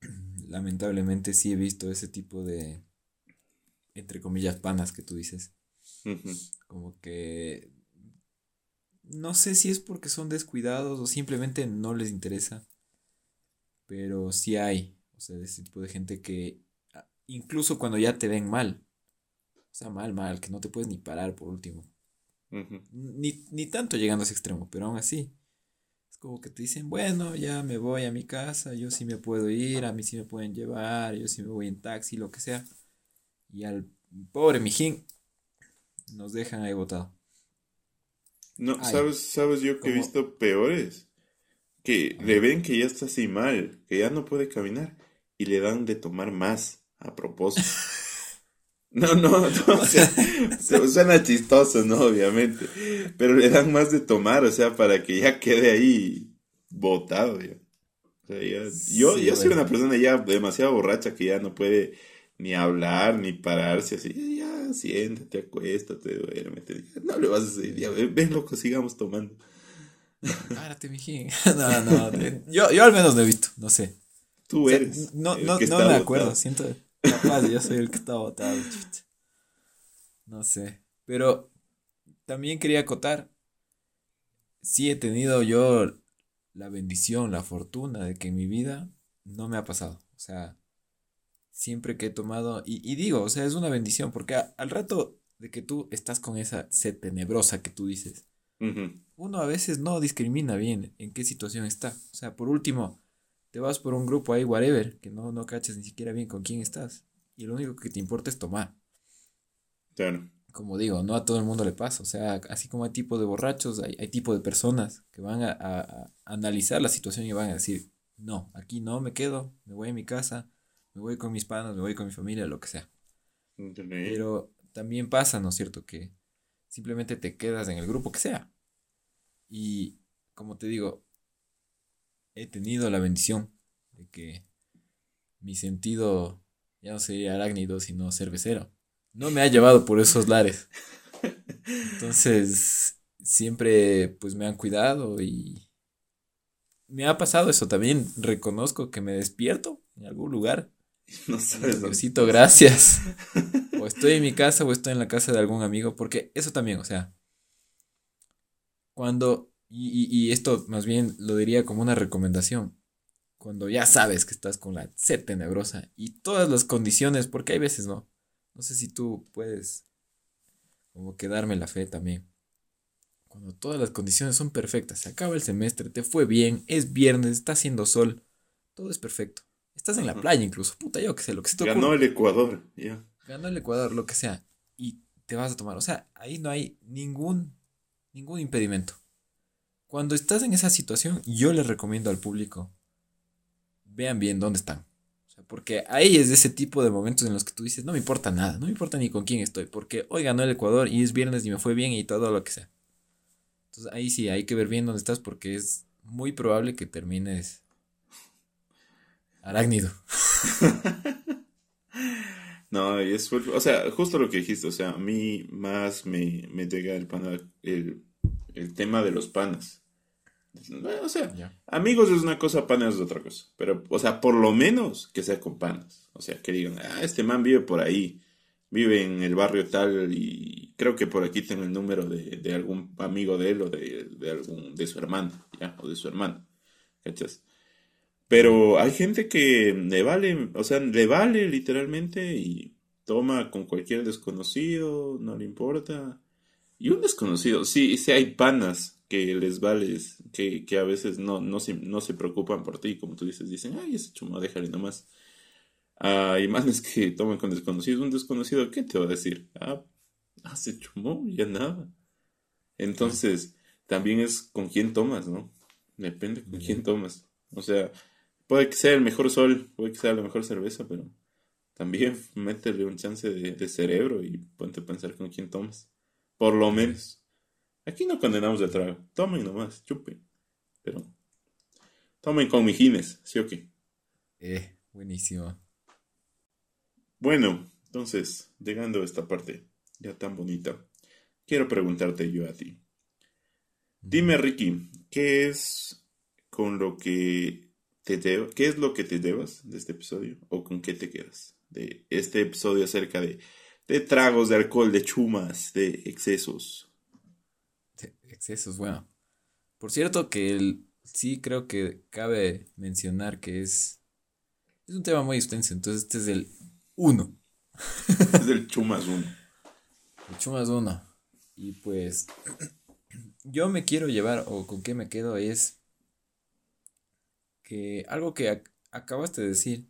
[0.48, 2.82] Lamentablemente sí he visto ese tipo de,
[3.94, 5.52] entre comillas, panas que tú dices.
[6.66, 7.70] Como que
[9.10, 12.66] no sé si es porque son descuidados o simplemente no les interesa.
[13.90, 16.60] Pero sí hay, o sea, ese tipo de gente que
[16.94, 18.84] ah, incluso cuando ya te ven mal,
[19.56, 21.82] o sea, mal, mal, que no te puedes ni parar por último.
[22.92, 25.32] ni, ni tanto llegando a ese extremo, pero aún así.
[26.08, 29.16] Es como que te dicen, bueno, ya me voy a mi casa, yo sí me
[29.16, 32.30] puedo ir, a mí sí me pueden llevar, yo sí me voy en taxi, lo
[32.30, 32.64] que sea.
[33.52, 33.90] Y al
[34.30, 35.04] pobre mijín
[36.12, 37.12] nos dejan ahí botado.
[38.56, 41.09] No, ¿sabes, sabes yo que he visto peores?
[41.82, 44.96] Que le ven que ya está así mal, que ya no puede caminar
[45.38, 47.68] y le dan de tomar más a propósito.
[48.92, 50.10] No, no, no, o sea,
[50.88, 52.00] suena chistoso, ¿no?
[52.00, 52.66] Obviamente.
[53.16, 56.34] Pero le dan más de tomar, o sea, para que ya quede ahí
[56.70, 57.54] botado ya.
[58.24, 61.94] O sea, ya yo, yo soy una persona ya demasiado borracha que ya no puede
[62.38, 67.90] ni hablar, ni pararse así, ya, siéntate, acuéstate, duérmete, no le vas a decir, ya,
[67.90, 69.36] ven, loco, sigamos tomando.
[70.54, 71.28] Párate, mijín.
[71.56, 72.12] No, no,
[72.48, 73.96] yo, yo al menos lo he visto, no sé.
[74.46, 75.14] Tú eres.
[75.14, 76.64] no, no, no me acuerdo, siento,
[77.00, 78.56] capaz, yo soy el que está botado,
[80.26, 81.50] No sé, pero
[82.24, 83.30] también quería acotar,
[84.60, 85.98] sí he tenido yo
[86.52, 88.90] la bendición, la fortuna de que en mi vida
[89.24, 90.56] no me ha pasado, o sea,
[91.52, 95.50] siempre que he tomado, y, digo, o sea, es una bendición, porque al rato de
[95.50, 98.24] que tú estás con esa sed tenebrosa que tú dices,
[99.16, 101.88] Uno a veces no discrimina bien en qué situación está.
[102.12, 103.00] O sea, por último,
[103.50, 106.42] te vas por un grupo ahí, whatever, que no, no cachas ni siquiera bien con
[106.42, 107.04] quién estás.
[107.36, 108.74] Y lo único que te importa es tomar.
[109.94, 110.30] Claro.
[110.52, 112.02] Como digo, no a todo el mundo le pasa.
[112.02, 115.42] O sea, así como hay tipo de borrachos, hay, hay tipo de personas que van
[115.42, 119.74] a, a analizar la situación y van a decir, no, aquí no me quedo, me
[119.74, 120.50] voy a mi casa,
[120.94, 122.90] me voy con mis panas, me voy con mi familia, lo que sea.
[124.04, 125.84] Pero también pasa, ¿no es cierto?
[125.86, 126.12] Que
[126.70, 128.50] simplemente te quedas en el grupo que sea.
[129.50, 129.98] Y
[130.32, 131.04] como te digo,
[132.34, 133.52] he tenido la bendición
[133.92, 134.46] de que
[135.40, 136.40] mi sentido
[136.80, 138.72] ya no sería arácnido, sino cervecero.
[139.12, 140.68] No me ha llevado por esos lares.
[141.92, 145.68] Entonces, siempre pues me han cuidado y
[146.86, 148.06] me ha pasado eso también.
[148.16, 150.70] Reconozco que me despierto en algún lugar
[151.26, 151.80] No sabes.
[151.80, 153.00] Diosito, gracias.
[153.80, 156.52] o estoy en mi casa o estoy en la casa de algún amigo, porque eso
[156.52, 157.14] también, o sea,
[158.94, 162.76] cuando, y, y, esto más bien lo diría como una recomendación,
[163.38, 167.58] cuando ya sabes que estás con la sed tenebrosa y todas las condiciones, porque hay
[167.58, 168.06] veces no,
[168.54, 169.86] no sé si tú puedes
[170.92, 172.28] como que darme la fe también.
[173.28, 177.30] Cuando todas las condiciones son perfectas, se acaba el semestre, te fue bien, es viernes,
[177.30, 178.22] está haciendo sol,
[178.74, 179.42] todo es perfecto.
[179.74, 182.02] Estás en la playa incluso, puta, yo que sé, lo que se te Ganó el
[182.02, 183.02] Ecuador, ya.
[183.30, 184.42] Ganó el Ecuador, lo que sea.
[184.76, 185.76] Y te vas a tomar.
[185.76, 187.54] O sea, ahí no hay ningún,
[188.12, 188.94] ningún impedimento.
[189.86, 192.72] Cuando estás en esa situación, yo les recomiendo al público,
[193.84, 194.84] vean bien dónde están.
[195.28, 197.84] O sea, porque ahí es de ese tipo de momentos en los que tú dices,
[197.84, 200.50] no me importa nada, no me importa ni con quién estoy, porque hoy ganó el
[200.50, 202.68] Ecuador y es viernes y me fue bien y todo lo que sea.
[203.66, 207.62] Entonces ahí sí, hay que ver bien dónde estás porque es muy probable que termines
[209.40, 209.92] Arácnido.
[212.70, 216.66] no, es, o sea, justo lo que dijiste, o sea, a mí más me, me
[216.66, 218.04] llega el, pana, el,
[218.54, 219.82] el tema de los panas.
[221.02, 221.32] O sea,
[221.66, 223.46] amigos es una cosa, panas es otra cosa.
[223.56, 226.10] Pero, o sea, por lo menos que sea con panas.
[226.12, 228.20] O sea, que digan, ah, este man vive por ahí,
[228.70, 232.54] vive en el barrio tal y creo que por aquí tengo el número de, de
[232.54, 235.76] algún amigo de él o de, de, algún, de su hermano, ¿ya?
[235.78, 236.46] O de su hermano.
[237.04, 237.42] ¿Cachas?
[238.30, 244.04] Pero hay gente que le vale, o sea, le vale literalmente y toma con cualquier
[244.04, 246.22] desconocido, no le importa.
[246.78, 251.40] Y un desconocido, sí, sí hay panas que les vales, que, que a veces no,
[251.40, 254.68] no, se, no se preocupan por ti, como tú dices, dicen, ay, ese chumo, déjale
[254.68, 255.08] nomás.
[255.96, 259.50] Hay manes que toman con desconocidos, un desconocido, ¿qué te va a decir?
[259.60, 259.82] Ah,
[260.44, 261.90] hace chumo, ya nada.
[262.78, 263.56] Entonces,
[263.86, 265.52] también es con quién tomas, ¿no?
[265.96, 267.26] Depende con quién tomas.
[267.50, 267.90] O sea,
[268.50, 271.08] Puede que sea el mejor sol, puede que sea la mejor cerveza, pero
[271.72, 275.88] también métele un chance de, cerebro y ponte a pensar con quién tomas.
[276.36, 277.22] Por lo menos.
[277.86, 278.98] Aquí no condenamos el trago.
[279.14, 280.26] Tomen nomás, chupen.
[280.82, 281.06] Pero
[282.20, 283.68] tomen con mijines, ¿sí o qué?
[284.40, 285.56] Eh, buenísimo.
[287.20, 289.68] Bueno, entonces, llegando a esta parte
[290.00, 290.84] ya tan bonita,
[291.46, 292.76] quiero preguntarte yo a ti.
[294.00, 296.04] Dime, Ricky, ¿qué es
[296.50, 297.69] con lo que
[298.04, 300.38] ¿qué es lo que te llevas de este episodio?
[300.48, 301.56] ¿O con qué te quedas?
[301.68, 303.38] De este episodio acerca de,
[303.86, 306.92] de tragos, de alcohol, de chumas, de excesos.
[308.28, 309.08] excesos, bueno.
[309.78, 314.00] Por cierto que el, sí creo que cabe mencionar que es,
[314.86, 316.52] es un tema muy extenso, entonces este es el
[316.96, 317.36] 1.
[318.34, 319.24] es el chumas 1.
[320.30, 321.02] El chumas 1.
[321.56, 322.26] Y pues
[323.44, 325.79] yo me quiero llevar, o con qué me quedo, es
[327.70, 329.88] que algo que acabaste de decir,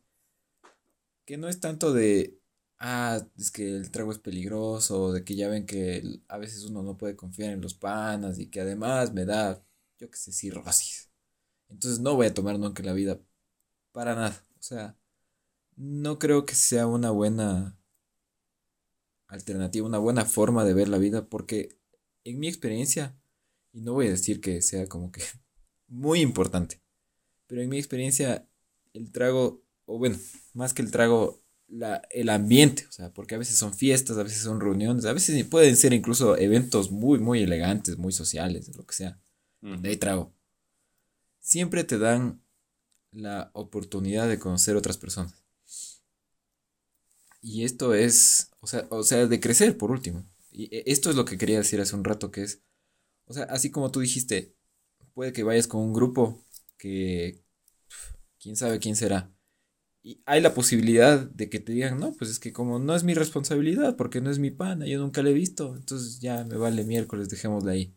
[1.25, 2.39] que no es tanto de,
[2.79, 6.83] ah, es que el trago es peligroso, de que ya ven que a veces uno
[6.83, 9.65] no puede confiar en los panas y que además me da,
[9.99, 11.11] yo qué sé, cirrosis.
[11.71, 13.19] Entonces no voy a tomar nunca la vida
[13.93, 14.47] para nada.
[14.59, 14.99] O sea,
[15.77, 17.79] no creo que sea una buena
[19.27, 21.79] alternativa, una buena forma de ver la vida, porque
[22.25, 23.19] en mi experiencia,
[23.73, 25.23] y no voy a decir que sea como que
[25.89, 26.83] muy importante,
[27.51, 28.47] pero en mi experiencia,
[28.95, 30.17] el trago, o bueno,
[30.55, 34.23] más que el trago, la, el ambiente, o sea, porque a veces son fiestas, a
[34.23, 38.87] veces son reuniones, a veces pueden ser incluso eventos muy, muy elegantes, muy sociales, lo
[38.87, 39.21] que sea,
[39.63, 40.33] de hay trago.
[41.41, 42.41] Siempre te dan
[43.11, 45.35] la oportunidad de conocer otras personas.
[47.43, 50.25] Y esto es, o sea, o sea, de crecer por último.
[50.53, 52.63] Y e, esto es lo que quería decir hace un rato, que es,
[53.25, 54.55] o sea, así como tú dijiste,
[55.15, 56.45] puede que vayas con un grupo
[56.81, 57.45] que
[58.41, 59.33] quién sabe quién será.
[60.03, 63.05] Y hay la posibilidad de que te digan, no, pues es que como no es
[63.05, 66.57] mi responsabilidad, porque no es mi pana, yo nunca le he visto, entonces ya me
[66.57, 67.97] vale miércoles, dejémosle ahí.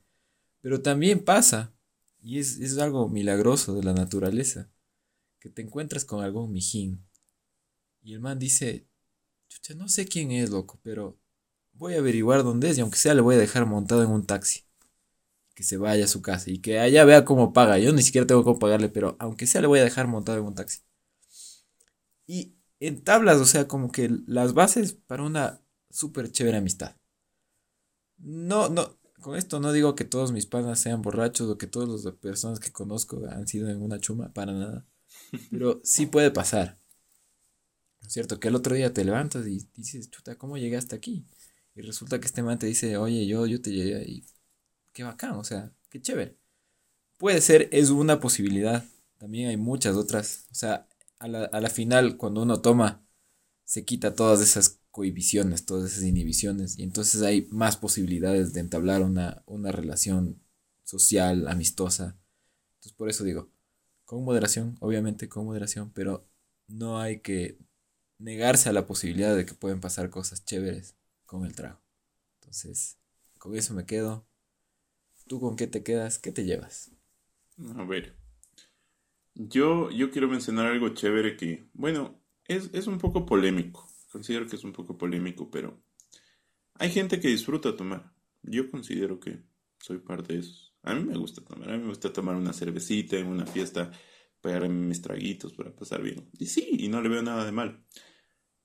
[0.61, 1.73] Pero también pasa,
[2.19, 4.69] y es, es algo milagroso de la naturaleza,
[5.39, 7.07] que te encuentras con algún mijín.
[8.01, 8.86] Y el man dice,
[9.47, 11.17] chucha, no sé quién es, loco, pero
[11.71, 14.25] voy a averiguar dónde es y aunque sea le voy a dejar montado en un
[14.25, 14.65] taxi.
[15.54, 17.78] Que se vaya a su casa y que allá vea cómo paga.
[17.78, 20.45] Yo ni siquiera tengo cómo pagarle, pero aunque sea le voy a dejar montado en
[20.45, 20.80] un taxi.
[22.26, 26.95] Y en tablas, o sea, como que las bases para una súper chévere amistad.
[28.18, 32.04] No, no, con esto no digo que todos mis panas sean borrachos o que todas
[32.04, 34.86] las personas que conozco han sido en una chuma, para nada.
[35.49, 36.80] Pero sí puede pasar.
[38.01, 38.39] ¿No es cierto?
[38.39, 41.26] Que el otro día te levantas y dices, chuta, ¿cómo llegaste aquí?
[41.76, 44.26] Y resulta que este man te dice, oye, yo, yo te llegué y
[44.93, 46.37] qué bacán, o sea, qué chévere.
[47.17, 48.85] Puede ser, es una posibilidad.
[49.17, 50.47] También hay muchas otras.
[50.51, 50.87] O sea,
[51.19, 53.05] a la, a la final, cuando uno toma,
[53.65, 56.77] se quita todas esas cohibiciones, todas esas inhibiciones.
[56.77, 60.41] Y entonces hay más posibilidades de entablar una, una relación
[60.83, 62.17] social, amistosa.
[62.75, 63.49] Entonces, por eso digo,
[64.05, 66.27] con moderación, obviamente con moderación, pero
[66.67, 67.57] no hay que
[68.19, 71.81] negarse a la posibilidad de que pueden pasar cosas chéveres con el trago.
[72.41, 72.97] Entonces,
[73.39, 74.27] con eso me quedo.
[75.28, 76.19] ¿Tú con qué te quedas?
[76.19, 76.91] ¿Qué te llevas?
[77.78, 78.17] A ver.
[79.36, 83.88] Yo, yo quiero mencionar algo chévere que, bueno, es, es un poco polémico.
[84.11, 85.82] Considero que es un poco polémico, pero
[86.76, 88.13] hay gente que disfruta tomar.
[88.43, 89.39] Yo considero que
[89.80, 90.76] soy parte de esos.
[90.84, 91.69] A mí me gusta tomar.
[91.69, 93.91] A mí me gusta tomar una cervecita en una fiesta,
[94.41, 96.30] pegarme mis traguitos para pasar bien.
[96.38, 97.86] Y sí, y no le veo nada de mal.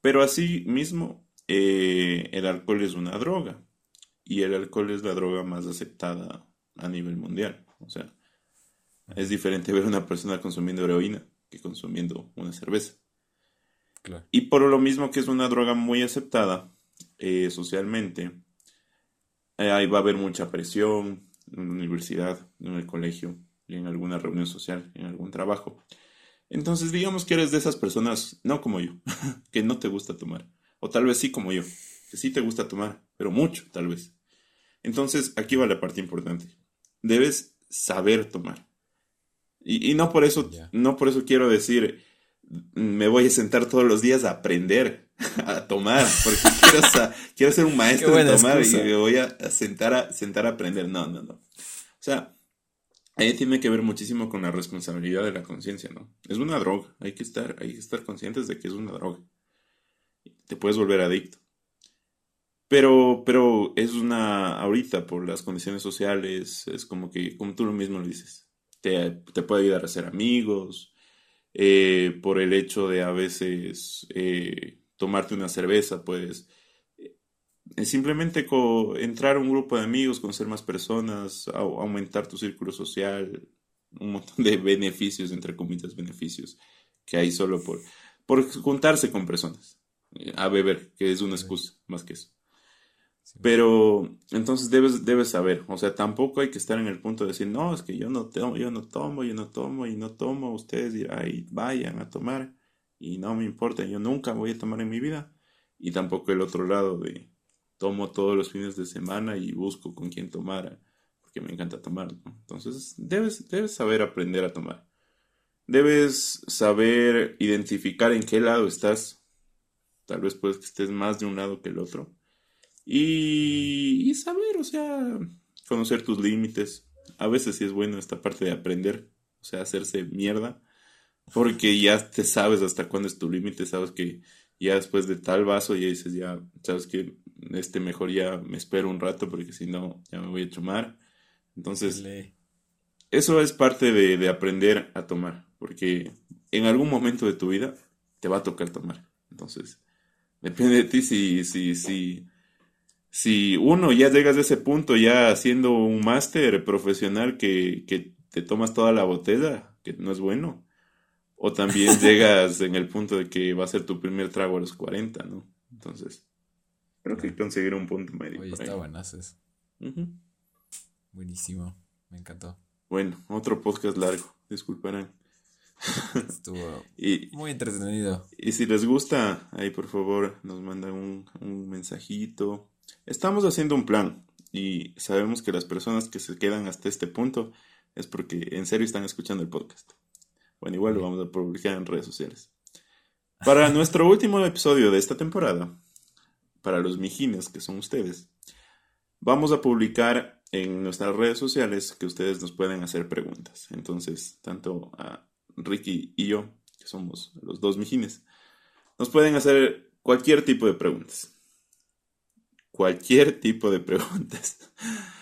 [0.01, 3.65] Pero así mismo, eh, el alcohol es una droga.
[4.25, 6.48] Y el alcohol es la droga más aceptada
[6.79, 7.65] a nivel mundial.
[7.81, 8.15] O sea,
[9.15, 12.95] es diferente ver a una persona consumiendo heroína que consumiendo una cerveza.
[14.03, 14.27] Claro.
[14.31, 16.73] Y por lo mismo que es una droga muy aceptada
[17.19, 18.41] eh, socialmente,
[19.59, 23.87] eh, ahí va a haber mucha presión en la universidad, en el colegio, y en
[23.87, 25.85] alguna reunión social, en algún trabajo.
[26.51, 28.93] Entonces, digamos que eres de esas personas, no como yo,
[29.53, 30.49] que no te gusta tomar.
[30.81, 31.63] O tal vez sí como yo,
[32.11, 34.15] que sí te gusta tomar, pero mucho, tal vez.
[34.83, 36.47] Entonces, aquí va la parte importante.
[37.03, 38.67] Debes saber tomar.
[39.61, 42.03] Y, y no por eso, no por eso quiero decir,
[42.75, 45.09] me voy a sentar todos los días a aprender
[45.47, 46.39] a tomar, porque
[46.71, 48.81] quiero, sa- quiero ser un maestro de tomar excusa.
[48.83, 50.89] y me voy a, a sentar a sentar a aprender.
[50.89, 51.35] No, no, no.
[51.35, 52.35] O sea,
[53.17, 56.09] ahí tiene que ver muchísimo con la responsabilidad de la conciencia, ¿no?
[56.29, 59.19] Es una droga, hay que estar, hay que estar conscientes de que es una droga.
[60.47, 61.39] Te puedes volver adicto.
[62.69, 67.73] Pero, pero es una, ahorita por las condiciones sociales, es como que, como tú lo
[67.73, 68.51] mismo lo dices,
[68.81, 70.93] te, te puede ayudar a ser amigos,
[71.55, 76.49] eh, por el hecho de a veces eh, tomarte una cerveza, puedes
[77.77, 78.47] eh, simplemente
[78.99, 83.49] entrar a un grupo de amigos, conocer más personas, au- aumentar tu círculo social,
[84.01, 86.59] un montón de beneficios, entre comillas, beneficios
[87.05, 87.81] que hay solo por,
[88.27, 89.79] por juntarse con personas,
[90.15, 92.31] eh, a beber, que es una excusa más que eso.
[93.43, 97.29] Pero entonces debes, debes saber, o sea, tampoco hay que estar en el punto de
[97.29, 100.13] decir, no, es que yo no tomo, yo no tomo, yo no tomo y no
[100.13, 102.55] tomo, ustedes dirán, "Ay, vayan a tomar
[102.99, 105.33] y no me importa, yo nunca voy a tomar en mi vida.
[105.79, 107.31] Y tampoco el otro lado de
[107.79, 110.81] tomo todos los fines de semana y busco con quién tomar,
[111.21, 112.37] porque me encanta tomar, ¿no?
[112.41, 114.89] Entonces debes, debes saber aprender a tomar.
[115.67, 119.23] Debes saber identificar en qué lado estás.
[120.07, 122.18] Tal vez pues que estés más de un lado que el otro.
[122.91, 125.19] Y, y saber, o sea,
[125.69, 126.89] conocer tus límites.
[127.19, 129.11] A veces sí es bueno esta parte de aprender,
[129.43, 130.63] o sea, hacerse mierda,
[131.35, 134.23] porque ya te sabes hasta cuándo es tu límite, sabes que
[134.59, 137.19] ya después de tal vaso ya dices, ya, sabes que
[137.51, 140.99] este mejor ya me espero un rato porque si no ya me voy a chumar.
[141.57, 142.03] Entonces,
[143.11, 146.13] eso es parte de, de aprender a tomar, porque
[146.53, 147.75] en algún momento de tu vida
[148.21, 149.07] te va a tocar tomar.
[149.31, 149.79] Entonces,
[150.41, 152.27] depende de ti si, si, si,
[153.21, 158.43] si uno ya llegas a ese punto ya siendo un máster profesional que, que te
[158.43, 160.65] tomas toda la botella, que no es bueno,
[161.35, 164.61] o también llegas en el punto de que va a ser tu primer trago a
[164.61, 165.49] los 40, ¿no?
[165.73, 166.29] Entonces,
[167.03, 168.79] creo que conseguir un punto medio Oye, por está ahí.
[168.79, 169.35] buenazo eso.
[169.81, 170.07] Ujú.
[171.11, 171.77] Buenísimo.
[172.11, 172.57] Me encantó.
[172.89, 175.13] Bueno, otro podcast largo, disculparán.
[176.29, 178.27] Estuvo Y, muy entretenido.
[178.39, 182.71] y si les gusta, ahí por favor nos mandan un, un mensajito.
[183.07, 187.53] Estamos haciendo un plan y sabemos que las personas que se quedan hasta este punto
[187.95, 189.93] es porque en serio están escuchando el podcast.
[190.61, 192.51] Bueno, igual lo vamos a publicar en redes sociales.
[193.45, 195.79] Para nuestro último episodio de esta temporada,
[196.63, 198.31] para los mijines que son ustedes,
[199.21, 203.69] vamos a publicar en nuestras redes sociales que ustedes nos pueden hacer preguntas.
[203.71, 205.27] Entonces, tanto a
[205.57, 208.25] Ricky y yo, que somos los dos mijines,
[208.99, 211.38] nos pueden hacer cualquier tipo de preguntas.
[212.79, 214.71] Cualquier tipo de preguntas.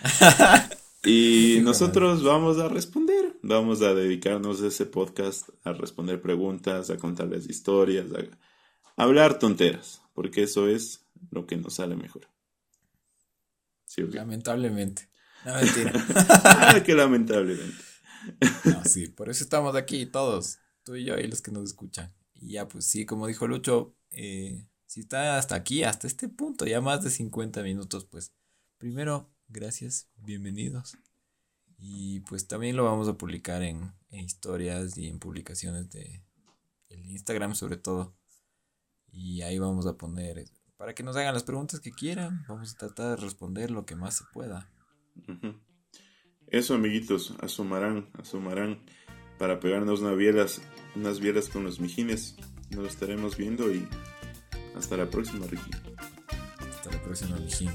[1.02, 3.34] y nosotros vamos a responder.
[3.40, 10.02] Vamos a dedicarnos a ese podcast a responder preguntas, a contarles historias, a hablar tonteras,
[10.12, 12.28] porque eso es lo que nos sale mejor.
[13.96, 15.08] Lamentablemente.
[15.46, 15.92] No, mentira.
[16.44, 17.82] ah, qué lamentablemente.
[18.66, 22.14] no, sí, por eso estamos aquí todos, tú y yo y los que nos escuchan.
[22.34, 26.66] Y ya, pues sí, como dijo Lucho, eh, si está hasta aquí, hasta este punto,
[26.66, 28.32] ya más de 50 minutos, pues
[28.78, 30.96] primero, gracias, bienvenidos.
[31.78, 36.22] Y pues también lo vamos a publicar en, en historias y en publicaciones de
[36.88, 38.16] el Instagram sobre todo.
[39.12, 40.44] Y ahí vamos a poner
[40.76, 42.44] para que nos hagan las preguntas que quieran.
[42.48, 44.70] Vamos a tratar de responder lo que más se pueda.
[46.48, 48.84] Eso, amiguitos, asomarán, asomarán
[49.38, 50.62] para pegarnos unas bielas,
[50.94, 52.36] unas bielas con los mijines.
[52.70, 53.88] Nos estaremos viendo y
[54.76, 55.70] hasta la próxima, Ricky.
[56.58, 57.70] Hasta la próxima, mijín.